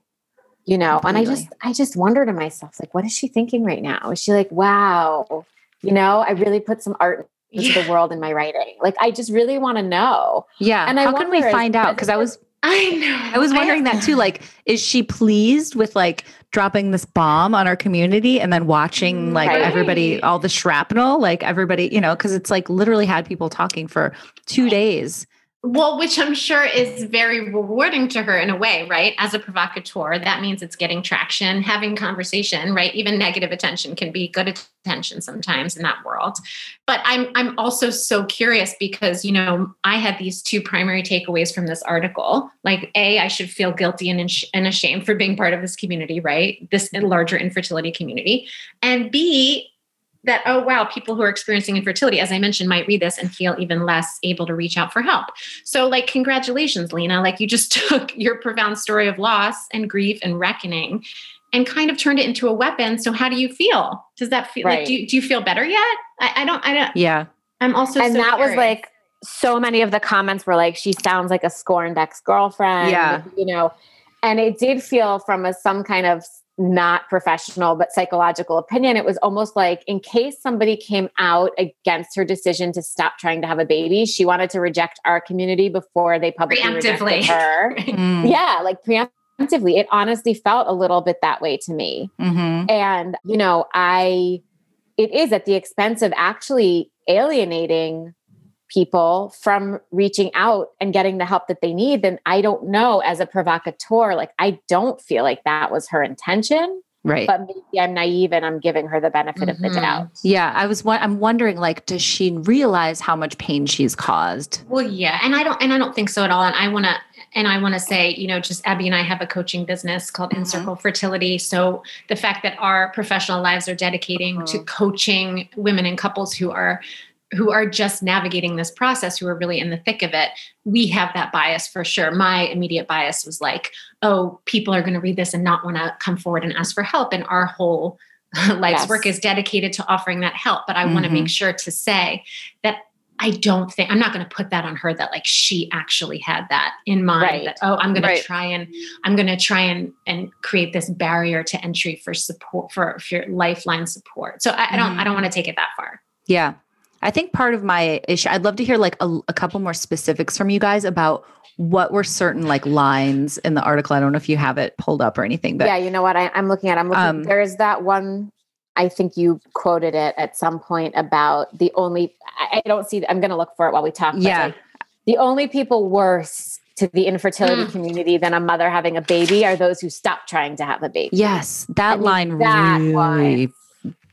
You 0.66 0.78
know, 0.78 1.02
and 1.04 1.18
I 1.18 1.26
just 1.26 1.50
I 1.62 1.74
just 1.74 1.98
wonder 1.98 2.26
to 2.26 2.32
myself, 2.32 2.80
like, 2.80 2.94
what 2.94 3.04
is 3.04 3.12
she 3.12 3.28
thinking 3.28 3.66
right 3.66 3.82
now? 3.82 4.12
Is 4.12 4.24
she 4.24 4.32
like, 4.32 4.50
wow, 4.50 5.46
you 5.82 5.92
know, 5.92 6.20
I 6.20 6.32
really 6.32 6.62
put 6.62 6.82
some 6.82 6.96
art 7.02 7.28
into 7.52 7.68
Yeah. 7.68 7.84
the 7.84 7.92
world 7.92 8.14
in 8.14 8.22
my 8.22 8.32
writing. 8.32 8.78
Like 8.82 8.96
I 9.02 9.12
just 9.12 9.30
really 9.30 9.58
want 9.58 9.78
to 9.78 9.84
know. 9.84 10.46
Yeah. 10.60 10.86
And 10.88 10.98
I 10.98 11.04
How 11.04 11.12
can 11.18 11.30
we 11.30 11.42
find 11.42 11.76
out? 11.76 11.94
Because 11.94 12.08
I 12.08 12.16
was 12.16 12.40
I 12.64 12.92
know. 12.92 13.32
I 13.34 13.38
was 13.38 13.54
wondering 13.54 13.84
that 13.84 14.02
too. 14.02 14.16
Like, 14.16 14.42
is 14.66 14.82
she 14.82 15.04
pleased 15.04 15.76
with 15.76 15.96
like 15.96 16.24
dropping 16.52 16.92
this 16.92 17.04
bomb 17.04 17.54
on 17.54 17.68
our 17.68 17.76
community 17.76 18.40
and 18.40 18.54
then 18.54 18.68
watching 18.68 19.32
mm, 19.32 19.34
like 19.34 19.50
Right. 19.50 19.62
everybody, 19.62 20.22
all 20.24 20.40
the 20.40 20.50
shrapnel, 20.50 21.20
like 21.20 21.44
everybody, 21.44 21.90
you 21.92 22.00
know, 22.00 22.16
because 22.16 22.32
it's 22.34 22.50
like 22.50 22.70
literally 22.70 23.06
had 23.06 23.26
people 23.26 23.50
talking 23.50 23.88
for 23.88 24.14
two 24.46 24.70
days. 24.70 25.28
Well, 25.66 25.98
which 25.98 26.20
I'm 26.20 26.34
sure 26.34 26.66
is 26.66 27.04
very 27.06 27.50
rewarding 27.50 28.10
to 28.10 28.22
her 28.22 28.38
in 28.38 28.50
a 28.50 28.56
way, 28.56 28.86
right? 28.90 29.14
As 29.18 29.34
a 29.34 29.40
provocateur, 29.40 30.20
that 30.20 30.42
means 30.42 30.62
it's 30.62 30.76
getting 30.76 31.02
traction, 31.02 31.64
having 31.64 31.96
conversation, 31.96 32.76
right? 32.76 32.94
Even 32.94 33.18
negative 33.18 33.54
attention 33.54 33.96
can 33.96 34.12
be 34.12 34.28
good 34.28 34.60
attention 34.86 35.22
sometimes 35.22 35.78
in 35.78 35.84
that 35.84 36.04
world. 36.04 36.38
But 36.86 37.00
I'm 37.06 37.30
I'm 37.36 37.58
also 37.58 37.92
so 37.92 38.26
curious 38.26 38.76
because, 38.78 39.24
you 39.24 39.32
know, 39.32 39.74
I 39.86 40.00
had 40.00 40.20
these 40.20 40.42
two 40.42 40.62
primary 40.62 41.02
takeaways 41.02 41.56
from 41.56 41.66
this 41.66 41.82
article. 41.84 42.52
Like 42.66 42.92
A, 42.96 43.20
I 43.20 43.30
should 43.30 43.50
feel 43.50 43.72
guilty 43.72 44.10
and, 44.10 44.30
and 44.54 44.68
ashamed 44.68 45.06
for 45.06 45.16
being 45.16 45.38
part 45.38 45.54
of 45.54 45.62
this 45.62 45.78
community, 45.78 46.20
right? 46.20 46.68
This 46.72 46.92
larger 46.92 47.38
infertility 47.38 47.94
community. 47.94 48.50
And 48.82 49.10
B, 49.10 49.70
that 50.24 50.42
oh 50.46 50.62
wow 50.62 50.86
people 50.86 51.16
who 51.16 51.22
are 51.22 51.30
experiencing 51.30 51.78
infertility 51.78 52.20
as 52.20 52.32
i 52.32 52.40
mentioned 52.40 52.70
might 52.70 52.88
read 52.88 53.02
this 53.02 53.18
and 53.18 53.34
feel 53.34 53.56
even 53.60 53.86
less 53.86 54.20
able 54.24 54.46
to 54.46 54.56
reach 54.56 54.78
out 54.78 54.92
for 54.94 55.02
help 55.02 55.28
so 55.64 55.88
like 55.88 56.08
congratulations 56.08 56.94
lena 56.94 57.22
like 57.22 57.40
you 57.40 57.48
just 57.48 57.72
took 57.90 58.16
your 58.16 58.38
profound 58.38 58.78
story 58.78 59.08
of 59.08 59.18
loss 59.18 59.56
and 59.72 59.90
grief 59.90 60.20
and 60.24 60.40
reckoning 60.40 61.04
and 61.52 61.68
kind 61.68 61.92
of 61.92 61.98
turned 61.98 62.20
it 62.20 62.26
into 62.26 62.48
a 62.48 62.54
weapon 62.54 62.98
so 62.98 63.12
how 63.12 63.30
do 63.30 63.36
you 63.36 63.50
feel 63.50 64.04
does 64.18 64.30
that 64.30 64.50
feel 64.52 64.66
like 64.66 64.86
do 64.86 64.94
you, 64.94 65.08
do 65.08 65.16
you 65.16 65.22
feel 65.22 65.42
better 65.42 65.64
yet 65.64 65.98
I, 66.20 66.34
I 66.38 66.46
don't 66.46 66.66
i 66.66 66.74
don't 66.74 66.96
Yeah. 66.96 67.26
i'm 67.62 67.76
also 67.76 68.00
and 68.00 68.14
so 68.14 68.20
that 68.20 68.40
was 68.40 68.56
like 68.56 68.90
so 69.24 69.60
many 69.60 69.82
of 69.82 69.92
the 69.92 70.00
comments 70.00 70.46
were 70.46 70.56
like, 70.56 70.76
she 70.76 70.94
sounds 70.94 71.32
like 71.32 71.44
a 71.44 71.50
scorned 71.50 71.98
ex-girlfriend. 71.98 72.92
Yeah. 72.92 73.24
You 73.38 73.46
know, 73.46 73.74
and 74.22 74.40
it 74.40 74.60
did 74.60 74.84
feel 74.84 75.20
from 75.20 75.46
a 75.46 75.54
some 75.54 75.84
kind 75.84 76.06
of 76.06 76.24
not 76.60 77.10
professional 77.10 77.76
but 77.76 77.92
psychological 77.92 78.58
opinion 78.60 78.96
it 78.96 79.04
was 79.06 79.18
almost 79.18 79.56
like 79.56 79.84
in 79.88 80.00
case 80.00 80.36
somebody 80.40 80.78
came 80.78 81.10
out 81.18 81.50
against 81.58 82.16
her 82.16 82.24
decision 82.24 82.72
to 82.72 82.82
stop 82.82 83.18
trying 83.18 83.42
to 83.42 83.48
have 83.48 83.58
a 83.58 83.66
baby 83.66 84.06
she 84.06 84.24
wanted 84.24 84.50
to 84.52 84.60
reject 84.62 85.00
our 85.04 85.20
community 85.20 85.68
before 85.68 86.20
they 86.20 86.32
publicly 86.32 86.64
Preemptively. 86.64 87.22
rejected 87.22 87.26
her 87.26 87.76
Mm. 87.94 88.30
yeah 88.30 88.60
like 88.64 88.78
preemptively 88.84 89.80
it 89.80 89.88
honestly 89.92 90.34
felt 90.36 90.68
a 90.68 90.74
little 90.74 91.02
bit 91.02 91.18
that 91.24 91.42
way 91.42 91.58
to 91.58 91.74
me 91.74 92.12
Mhm. 92.20 92.70
and, 92.70 93.18
you 93.26 93.36
know, 93.38 93.66
I, 93.74 94.42
it 94.98 95.12
is 95.12 95.32
at 95.34 95.46
the 95.46 95.56
expense 95.56 96.04
of 96.04 96.14
actually 96.16 96.92
alienating 97.08 98.14
people 98.74 99.34
from 99.40 99.80
reaching 99.92 100.32
out 100.34 100.70
and 100.82 100.94
getting 100.94 101.18
the 101.18 101.26
help 101.26 101.48
that 101.48 101.62
they 101.62 101.74
need. 101.74 102.02
Then 102.02 102.20
I 102.26 102.42
don't 102.42 102.68
know 102.70 103.00
as 103.00 103.20
a 103.20 103.26
provocateur, 103.26 104.16
like, 104.16 104.32
I 104.40 104.60
don't 104.68 105.00
feel 105.00 105.24
like 105.24 105.44
that 105.44 105.72
was 105.72 105.90
her 105.90 106.02
intention, 106.02 106.82
Right. 107.04 107.28
but 107.28 107.42
maybe 107.42 107.80
I'm 107.80 107.94
naive 107.94 108.32
and 108.34 108.46
I'm 108.46 108.60
giving 108.60 108.88
her 108.88 109.00
the 109.02 109.10
benefit 109.10 109.50
of 109.50 109.60
the 109.60 109.68
Mhm. 109.70 109.76
doubt. 109.82 110.08
yeah. 110.24 110.52
I 110.56 110.66
was, 110.68 110.86
I'm 110.86 111.20
wondering, 111.20 111.58
like, 111.58 111.86
does 111.86 112.02
she 112.02 112.32
realize 112.32 113.00
how 113.02 113.16
much 113.16 113.38
pain 113.38 113.66
she's 113.66 113.94
caused? 113.96 114.62
Well, 114.70 114.84
yeah, 114.88 115.20
and 115.22 115.36
I 115.36 115.44
don't, 115.44 115.62
and 115.62 115.74
I 115.74 115.78
don't 115.78 115.94
think 115.94 116.10
so 116.10 116.24
at 116.24 116.32
all. 116.32 116.44
And 116.44 116.56
I 116.56 116.70
want 116.70 116.86
to, 116.86 116.96
and 117.36 117.48
I 117.48 117.62
want 117.62 117.74
to 117.74 117.80
say, 117.80 118.12
you 118.16 118.28
know, 118.28 118.40
just 118.40 118.66
Abby 118.66 118.86
and 118.88 118.96
I 118.96 119.02
have 119.02 119.22
a 119.22 119.28
coaching 119.28 119.66
business 119.66 120.10
called 120.10 120.32
Mhm. 120.32 120.38
In 120.38 120.46
Circle 120.46 120.76
Fertility. 120.78 121.38
So 121.38 121.84
the 122.08 122.16
fact 122.16 122.42
that 122.44 122.56
our 122.60 122.90
professional 122.94 123.42
lives 123.42 123.68
are 123.68 123.76
dedicating 123.76 124.46
to 124.46 124.60
Mhm. 124.60 124.66
coaching 124.68 125.50
women 125.58 125.86
and 125.86 125.98
couples 125.98 126.34
who 126.34 126.52
are 126.52 126.80
who 127.36 127.52
are 127.52 127.66
just 127.66 128.04
navigating 128.04 128.56
this 128.56 128.72
process, 128.72 129.18
who 129.18 129.28
are 129.28 129.36
really 129.38 129.60
in 129.60 129.70
the 129.70 129.78
thick 129.78 130.02
of 130.02 130.14
it, 130.14 130.30
we 130.66 130.88
have 130.88 131.10
that 131.14 131.32
bias 131.32 131.68
for 131.68 131.84
sure. 131.84 132.12
My 132.12 132.42
immediate 132.44 132.88
bias 132.88 133.26
was 133.26 133.42
like, 133.42 133.72
oh, 134.02 134.40
people 134.46 134.74
are 134.74 134.82
going 134.82 134.94
to 134.94 135.00
read 135.00 135.16
this 135.16 135.34
and 135.34 135.44
not 135.44 135.66
want 135.66 135.78
to 135.78 135.96
come 136.00 136.18
forward 136.18 136.44
and 136.44 136.54
ask 136.54 136.74
for 136.74 136.84
help, 136.84 137.14
and 137.14 137.24
our 137.26 137.46
whole 137.46 137.98
life's 138.58 138.82
Yes. 138.82 138.90
work 138.90 139.06
is 139.06 139.20
dedicated 139.20 139.74
to 139.74 139.88
offering 139.88 140.22
that 140.22 140.34
help. 140.34 140.62
But 140.68 140.76
I 140.76 140.86
want 140.86 141.06
to 141.06 141.12
make 141.12 141.24
mm-hmm. 141.24 141.28
sure 141.28 141.54
to 141.54 141.72
say 141.72 142.24
that 142.64 142.78
I 143.20 143.30
don't 143.30 143.72
think 143.72 143.92
I'm 143.92 144.00
not 144.00 144.12
going 144.12 144.26
to 144.28 144.36
put 144.36 144.50
that 144.50 144.66
on 144.66 144.76
her 144.78 144.94
that 144.94 145.12
like 145.12 145.26
she 145.26 145.70
actually 145.72 146.18
had 146.18 146.46
that 146.50 146.74
in 146.86 147.06
mind 147.06 147.22
Right. 147.22 147.46
that 147.46 147.58
oh 147.62 147.78
I'm 147.78 147.94
going 147.94 148.04
Right. 148.04 148.18
to 148.18 148.24
try 148.24 148.44
and 148.44 148.68
I'm 149.04 149.16
going 149.16 149.28
to 149.28 149.38
try 149.38 149.62
and 149.62 149.94
and 150.08 150.32
create 150.42 150.74
this 150.74 150.90
barrier 150.90 151.44
to 151.44 151.64
entry 151.64 151.96
for 152.04 152.14
support 152.14 152.72
for, 152.72 152.98
for 153.00 153.16
your 153.16 153.28
lifeline 153.28 153.86
support. 153.86 154.42
So 154.42 154.52
I, 154.52 154.74
I 154.74 154.76
don't 154.78 154.92
mm-hmm. 154.92 155.00
I 155.00 155.04
don't 155.04 155.14
want 155.14 155.26
to 155.26 155.32
take 155.32 155.48
it 155.48 155.56
that 155.56 155.70
far. 155.78 156.02
Yeah. 156.26 156.56
I 157.04 157.12
think 157.12 157.34
part 157.34 157.54
of 157.54 157.64
my 157.64 158.02
issue, 158.08 158.30
I'd 158.30 158.44
love 158.44 158.56
to 158.58 158.64
hear 158.64 158.78
like 158.78 158.96
a, 159.00 159.20
a 159.28 159.34
couple 159.34 159.60
more 159.60 159.74
specifics 159.74 160.38
from 160.38 160.50
you 160.50 160.60
guys 160.60 160.86
about 160.86 161.26
what 161.58 161.92
were 161.92 162.04
certain 162.04 162.48
like 162.48 162.66
lines 162.66 163.38
in 163.40 163.54
the 163.54 163.62
article. 163.62 163.96
I 163.96 164.00
don't 164.00 164.12
know 164.12 164.18
if 164.18 164.28
you 164.30 164.38
have 164.38 164.58
it 164.58 164.76
pulled 164.78 165.02
up 165.02 165.18
or 165.18 165.24
anything, 165.24 165.58
but 165.58 165.68
yeah, 165.68 165.78
you 165.78 165.92
know 165.92 166.02
what? 166.02 166.16
I, 166.16 166.30
I'm 166.34 166.48
looking 166.48 166.70
at. 166.70 166.78
I'm 166.78 166.90
looking. 166.90 167.04
Um, 167.04 167.24
there 167.24 167.42
is 167.42 167.58
that 167.58 167.84
one. 167.84 168.30
I 168.76 168.90
think 168.90 169.16
you 169.18 169.40
quoted 169.54 169.94
it 169.94 170.16
at 170.18 170.36
some 170.36 170.60
point 170.60 170.94
about 170.98 171.56
the 171.58 171.72
only. 171.76 172.16
I, 172.40 172.62
I 172.66 172.68
don't 172.68 172.90
see. 172.90 173.06
I'm 173.08 173.20
going 173.20 173.30
to 173.30 173.38
look 173.38 173.52
for 173.56 173.68
it 173.68 173.72
while 173.74 173.84
we 173.84 173.92
talk. 173.92 174.14
but, 174.14 174.24
Yeah. 174.24 174.46
like, 174.46 174.56
the 175.06 175.18
only 175.18 175.48
people 175.48 175.90
worse 175.90 176.60
to 176.78 176.88
the 176.88 177.06
infertility 177.06 177.66
Mm. 177.66 177.72
community 177.72 178.18
than 178.18 178.34
a 178.34 178.40
mother 178.40 178.68
having 178.72 178.98
a 178.98 179.02
baby 179.02 179.46
are 179.46 179.56
those 179.56 179.80
who 179.80 179.92
stop 179.92 180.26
trying 180.28 180.56
to 180.56 180.66
have 180.66 180.82
a 180.82 180.90
baby. 180.90 181.16
yes, 181.16 181.68
that 181.76 181.92
I 181.94 181.96
mean, 181.98 182.04
line 182.04 182.38
that 182.40 182.80
really, 182.82 183.50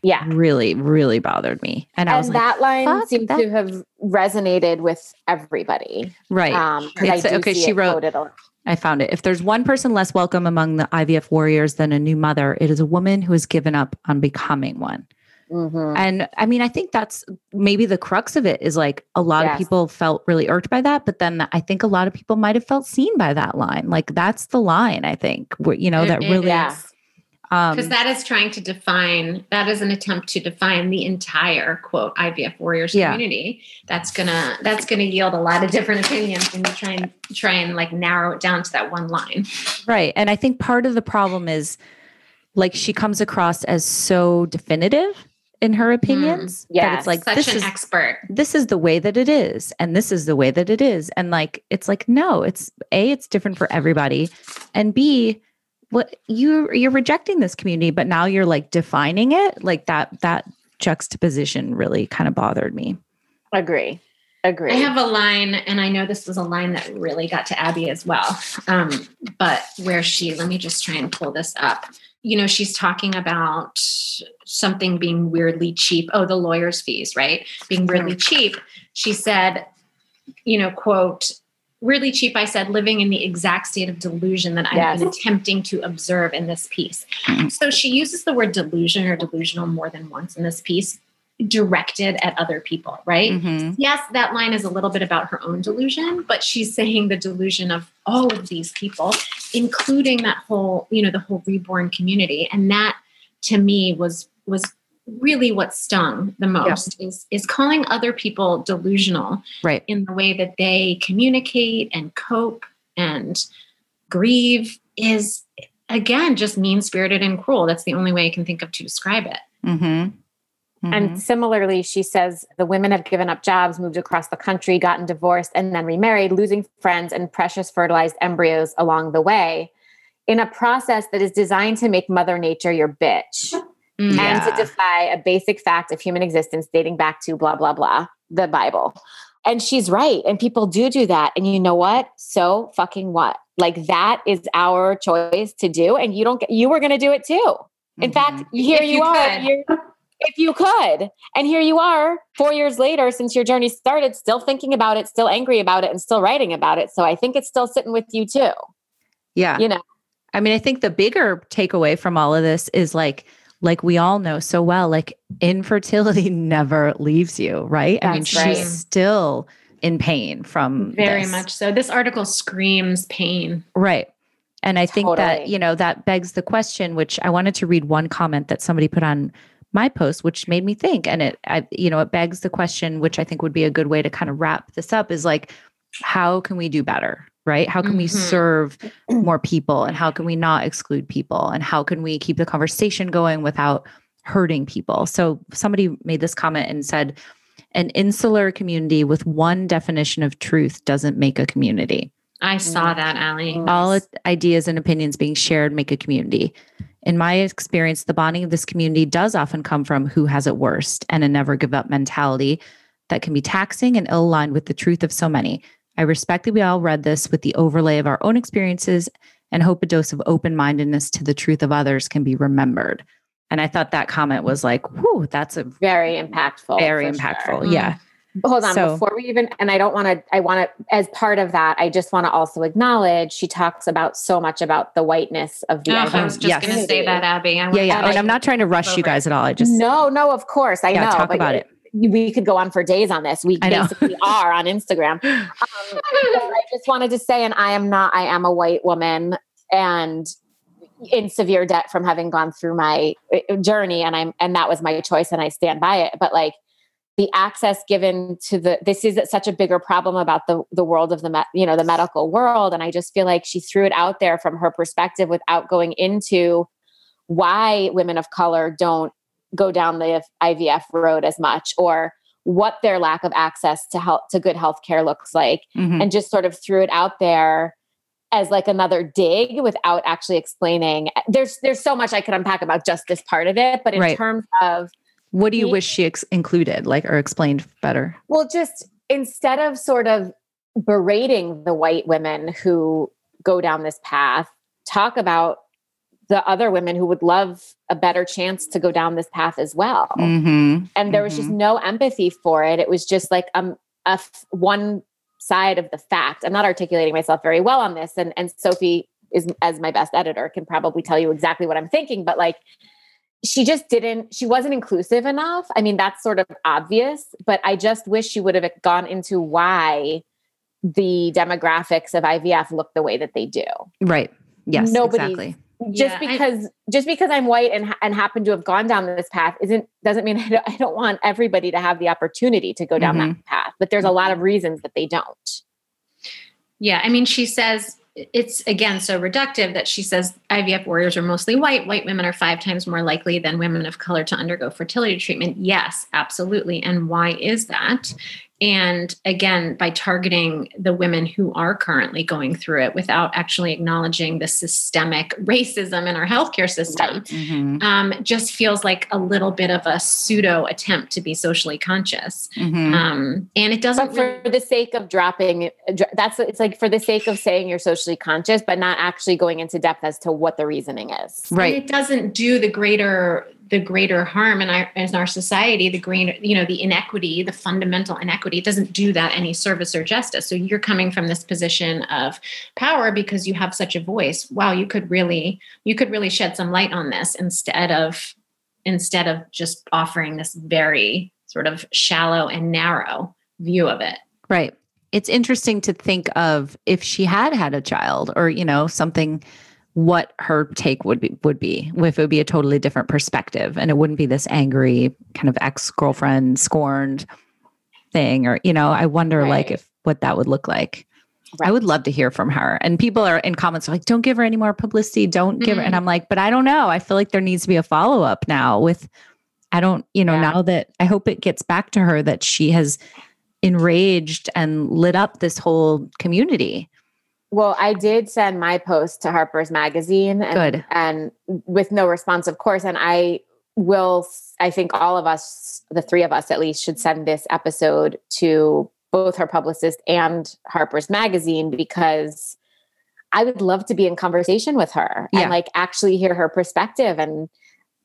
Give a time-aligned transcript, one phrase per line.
[0.03, 0.25] Yeah.
[0.29, 1.89] really, really bothered me.
[1.97, 6.15] And I was And like, that line seems that- to have resonated with everybody.
[6.31, 6.53] right.
[6.55, 8.05] Um, 'cause I It's- okay, she wrote-
[8.67, 9.11] I found it.
[9.13, 12.71] If there's one person less welcome among the IVF warriors than a new mother, it
[12.71, 15.07] is a woman who has given up on becoming one.
[15.51, 15.95] Mhm.
[15.97, 19.45] And I mean, I think that's maybe the crux of it is like a lot
[19.47, 19.55] Yes.
[19.55, 22.37] of people felt really irked by that, but then I think a lot of people
[22.37, 23.87] might have felt seen by that line.
[23.89, 26.75] Like that's the line, I think, where, you know, that really, Yeah.
[27.51, 27.57] Is.
[27.57, 31.77] um, because that is trying to define that is an attempt to define the entire
[31.77, 33.13] quote IVF warriors Yeah.
[33.13, 33.63] community.
[33.87, 37.53] That's gonna that's gonna yield a lot of different opinions when you try and try
[37.53, 39.47] and like narrow it down to that one line.
[39.87, 40.13] Right.
[40.17, 41.77] And I think part of the problem is
[42.55, 45.27] like she comes across as so definitive
[45.61, 46.99] in her opinions that Yes.
[46.99, 48.19] it's like Such this an is expert.
[48.31, 51.11] this is the way that it is and this is the way that it is
[51.19, 54.29] and like it's like no it's a it's different for everybody
[54.75, 55.41] and b
[55.91, 60.45] what you you're rejecting this community but now you're like defining it like that that
[60.79, 62.97] juxtaposition really kind of bothered me
[63.53, 64.01] Agree.
[64.43, 64.73] Agree.
[64.73, 67.61] I have a line, and I know this was a line that really got to
[67.61, 68.39] Abby as well.
[68.69, 69.07] Um,
[69.39, 71.85] but where she, let me just try and pull this up.
[72.23, 73.79] You know, she's talking about
[74.47, 76.09] something being weirdly cheap.
[76.15, 77.47] Oh, the lawyer's fees, right?
[77.69, 78.57] Being weirdly cheap.
[78.95, 79.67] She said,
[80.45, 81.33] you know, quote,
[81.81, 82.37] weirdly cheap.
[82.37, 85.19] I said, living in the exact state of delusion that I've been Yes.
[85.19, 87.07] attempting to observe in this piece.
[87.27, 87.51] Mhm.
[87.51, 90.99] So she uses the word delusion or delusional more than once in this piece,
[91.49, 93.33] directed at other people, right?
[93.33, 93.75] Mhm.
[93.79, 97.17] yes, that line is a little bit about her own delusion, but she's saying the
[97.17, 99.15] delusion of all of these people,
[99.55, 102.47] including that whole, you know, the whole reborn community.
[102.53, 102.97] And that
[103.43, 104.65] to me was was
[105.19, 110.33] really what stung the most is is calling other people delusional right in the way
[110.33, 112.65] that they communicate and cope
[112.97, 113.47] and
[114.09, 115.43] grieve is
[115.89, 117.67] again just mean spirited and cruel.
[117.67, 119.39] That's the only way I can think of to describe it.
[119.65, 120.13] Mhm.
[120.83, 120.95] Mhm.
[120.95, 125.05] And similarly, she says the women have given up jobs, moved across the country, gotten
[125.05, 129.73] divorced, and then remarried, losing friends and precious fertilized embryos along the way
[130.27, 133.53] in a process that is designed to make Mother Nature your bitch
[134.01, 134.19] Mm.
[134.19, 138.07] and to defy a basic fact of human existence dating back to blah, blah, blah,
[138.31, 138.95] the Bible.
[139.45, 140.23] And she's right.
[140.27, 141.33] And people do do that.
[141.37, 142.09] And you know what?
[142.17, 143.37] So fucking what?
[143.59, 145.97] Like that is our choice to do.
[145.97, 147.57] And you don't get, you were going to do it too.
[148.01, 148.15] In Mhm.
[148.15, 149.39] fact, here If you, you are.
[149.41, 149.65] You're,
[150.21, 151.11] if you could.
[151.35, 155.09] And here you are, four years later, since your journey started, still thinking about it,
[155.09, 156.91] still angry about it, and still writing about it.
[156.91, 158.53] So I think it's still sitting with you too.
[159.35, 159.81] yeah You know,
[160.33, 163.25] I mean, I think the bigger takeaway from all of this is like,
[163.61, 167.99] like we all know so well, like infertility never leaves you, right?
[168.03, 169.49] I mean, That's she's still
[169.83, 171.31] in pain from Very this.
[171.31, 171.73] much so.
[171.73, 173.65] This article screams pain.
[173.75, 174.09] Right.
[174.63, 177.87] And I think that, you know, that begs the question, which I wanted to read
[177.87, 179.33] one comment that somebody put on
[179.73, 181.07] my post, which made me think.
[181.07, 183.71] And it, I, you know, it begs the question, which I think would be a
[183.71, 185.53] good way to kind of wrap this up is like,
[186.03, 187.27] how can we do better?
[187.47, 187.69] Right?
[187.69, 188.11] How can we Mhm.
[188.11, 188.79] serve
[189.11, 189.85] more people?
[189.85, 191.49] And how can we not exclude people?
[191.49, 193.87] And how can we keep the conversation going without
[194.25, 195.07] hurting people?
[195.07, 197.19] So somebody made this comment and said,
[197.73, 202.11] an insular community with one definition of truth doesn't make a community
[202.43, 203.55] I saw that, Allie.
[203.55, 203.69] Mm.
[203.69, 206.55] all ideas and opinions being shared make a community.
[207.03, 210.57] In my experience, the bonding of this community does often come from who has it
[210.57, 212.61] worst and a never give up mentality
[213.09, 215.63] that can be taxing and ill aligned with the truth of so many.
[215.99, 219.09] I respect that we all read this with the overlay of our own experiences
[219.53, 223.05] and hope a dose of open mindedness to the truth of others can be remembered.
[223.51, 226.79] And I thought that comment was like, whoo, that's a very impactful.
[226.79, 227.45] very impactful.
[227.45, 227.61] sure.
[227.63, 227.73] Mm.
[227.73, 227.97] Yeah.
[228.45, 231.09] Hold on, So- before we even, and I don't want to, I want to, as
[231.09, 234.95] part of that, I just want to also acknowledge she talks about so much about
[234.95, 236.25] the whiteness of the Oh, I identity.
[236.25, 236.65] was just Yes.
[236.65, 237.59] going to say that, Abby.
[237.61, 237.83] I Yeah.
[237.83, 238.09] Yeah.
[238.09, 239.45] And I'm not trying to rush you guys at all.
[239.45, 240.85] I just, no, no, of course.
[240.85, 241.11] I Yeah, know.
[241.11, 241.67] talk but about it.
[241.93, 243.45] We could go on for days on this.
[243.45, 245.23] We basically are on Instagram.
[245.25, 249.37] Um, I just wanted to say, and I am not, I am a white woman
[249.73, 250.27] and
[251.11, 254.03] in severe debt from having gone through my uh, journey.
[254.03, 256.15] And I'm, and that was my choice and I stand by it.
[256.21, 256.55] But like,
[257.17, 261.13] the access given to the this is such a bigger problem about the the world
[261.13, 263.85] of the me, you know the medical world and i just feel like she threw
[263.85, 266.67] it out there from her perspective without going into
[267.27, 269.13] why women of color don't
[269.55, 272.13] go down the ivf road as much or
[272.45, 276.03] what their lack of access to health to good health care looks like Mhm.
[276.03, 277.77] and just sort of threw it out there
[278.33, 282.87] as like another dig without actually explaining there's there's so much i could unpack about
[282.87, 284.17] just this part of it but in Right.
[284.17, 284.89] terms of
[285.33, 288.17] what do you Me- wish she ex- included, like, or explained better?
[288.27, 290.33] Well, just instead of sort of
[290.85, 293.11] berating the white women who
[293.43, 294.49] go down this path,
[294.89, 295.59] talk about
[296.31, 299.75] the other women who would love a better chance to go down this path as
[299.75, 300.07] well.
[300.17, 300.85] Mm-hmm.
[300.95, 302.79] And there was just no empathy for it.
[302.79, 305.03] It was just like um, a f- one
[305.41, 306.45] side of the fact.
[306.45, 310.15] I'm not articulating myself very well on this, and and Sophie is as my best
[310.15, 312.25] editor can probably tell you exactly what I'm thinking.
[312.25, 312.57] But like,
[313.45, 317.75] she just didn't she wasn't inclusive enough i mean that's sort of obvious but i
[317.75, 320.23] just wish she would have gone into why
[320.83, 323.65] the demographics of ivf look the way that they do
[324.03, 324.31] right
[324.67, 325.57] yes Nobody's- exactly
[325.93, 329.29] just Yeah, because just because i'm white and and happen to have gone down this
[329.33, 332.87] path isn't doesn't mean I don't, I don't want everybody to have the opportunity to
[332.87, 333.41] go down that mm-hmm.
[333.47, 334.45] path but there's a lot of mm-hmm.
[334.45, 335.63] reasons that they don't
[336.81, 341.23] Yeah, I mean, she says it's again so reductive that she says IVF warriors are
[341.23, 341.87] mostly white.
[341.87, 345.59] White women are five times more likely than women of color to undergo fertility treatment.
[345.59, 346.83] Yes, absolutely.
[346.83, 348.13] And why is that?
[348.61, 354.39] And again, by targeting the women who are currently going through it without actually acknowledging
[354.39, 357.25] the systemic racism in our healthcare system, Right.
[357.25, 357.83] Mhm.
[357.83, 362.49] um, just feels like a little bit of a pseudo attempt to be socially conscious.
[362.57, 362.95] Mhm.
[362.95, 365.71] Um, and it doesn't but for the sake of dropping
[366.15, 369.61] that's it's like for the sake of saying you're socially conscious but not actually going
[369.61, 373.47] into depth as to what the reasoning is And right it doesn't do the greater
[373.71, 377.53] the greater harm in our in our society the greater you know the inequity the
[377.53, 380.47] fundamental inequity it doesn't do that any service or justice.
[380.47, 382.41] So you're coming from this position of
[382.77, 384.51] power because you have such a voice.
[384.51, 388.35] Wow you could really you could really shed some light on this instead of
[388.85, 394.19] instead of just offering this very sort of shallow and narrow view of it.
[394.49, 394.75] Right.
[395.13, 399.43] It's interesting to think of if she had had a child or, you know, something
[399.95, 403.77] what her take would be would be if it would be a totally different perspective
[403.77, 407.27] and it wouldn't be this angry kind of ex-girlfriend scorned
[408.13, 411.07] thing or you know i wonder like if what that would look like.
[411.61, 412.79] I would love to hear from her.
[412.81, 415.27] And people are in comments are like don't give her any more publicity.
[415.27, 415.97] Don't give her and Mhm.
[415.99, 416.89] i'm like but i don't know.
[416.89, 419.09] I feel like there needs to be a follow-up now with
[419.73, 420.41] i don't you know Yeah.
[420.53, 422.99] now that i hope it gets back to her that she has
[423.63, 426.89] enraged and lit up this whole community
[427.51, 430.85] well i did send my post to harper's magazine and, Good.
[430.91, 431.31] and
[431.67, 433.41] with no response of course and i
[433.77, 434.27] will
[434.61, 438.19] i think all of us the three of us at least should send this episode
[438.31, 442.57] to both her publicist and harper's magazine because
[443.33, 445.41] i would love to be in conversation with her Yeah.
[445.41, 447.49] and like actually hear her perspective and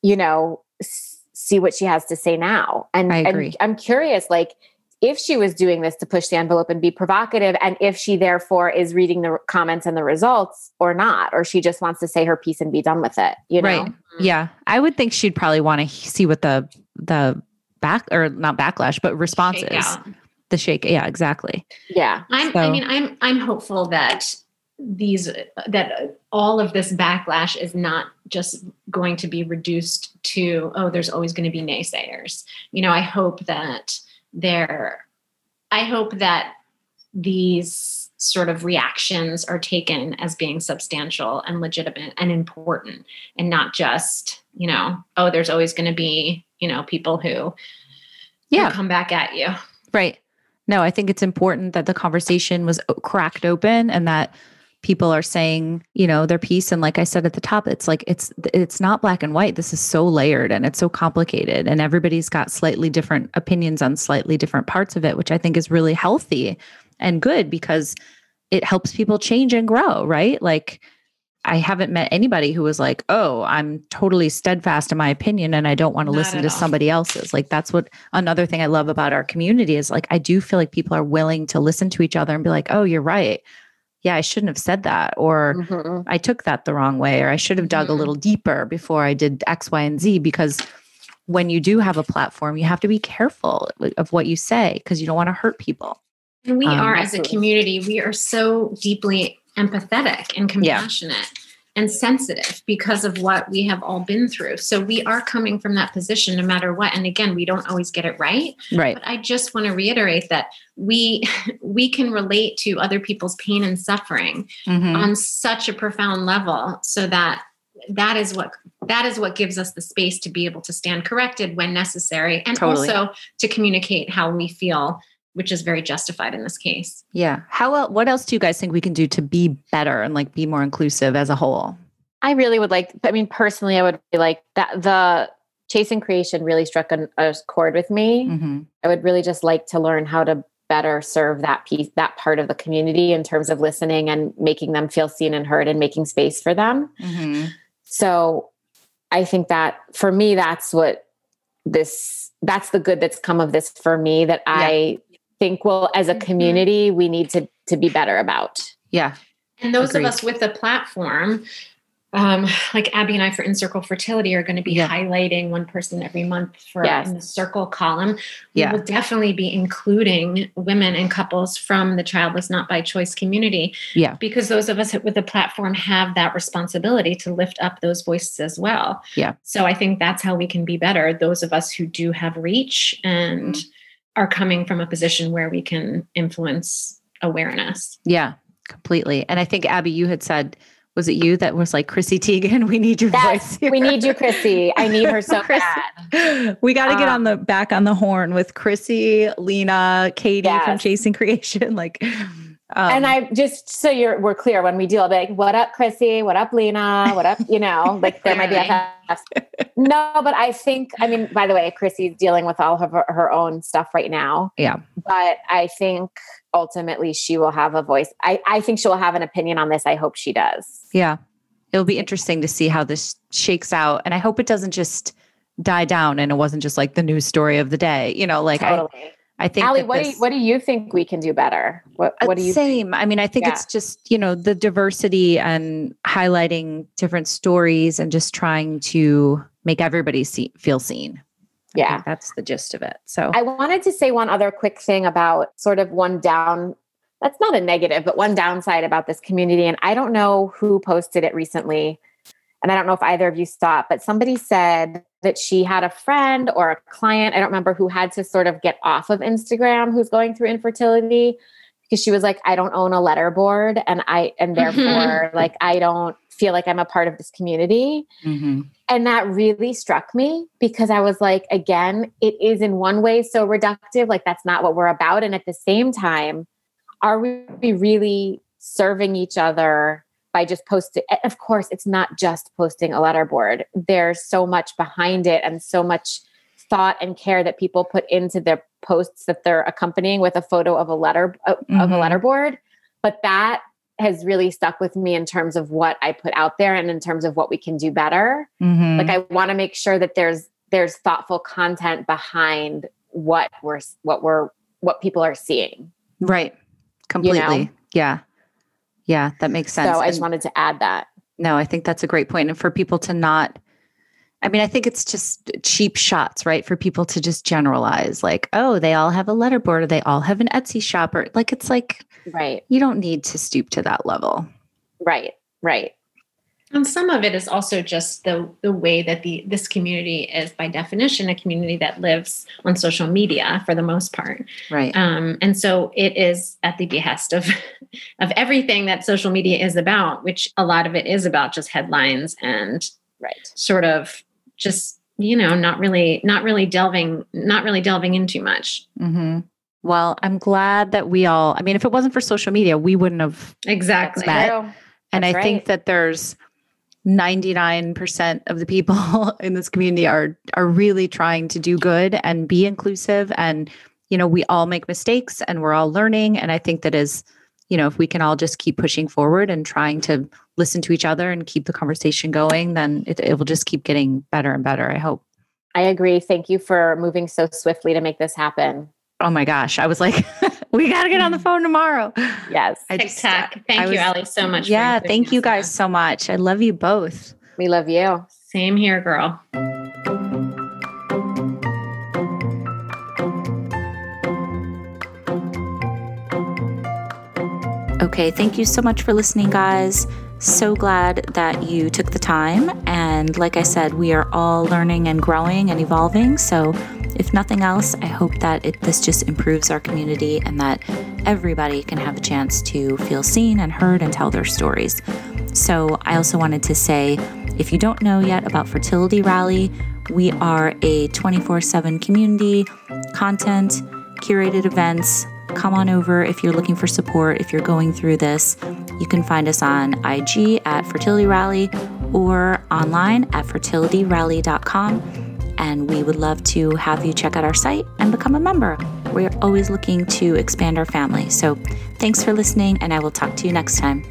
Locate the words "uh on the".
197.10-197.36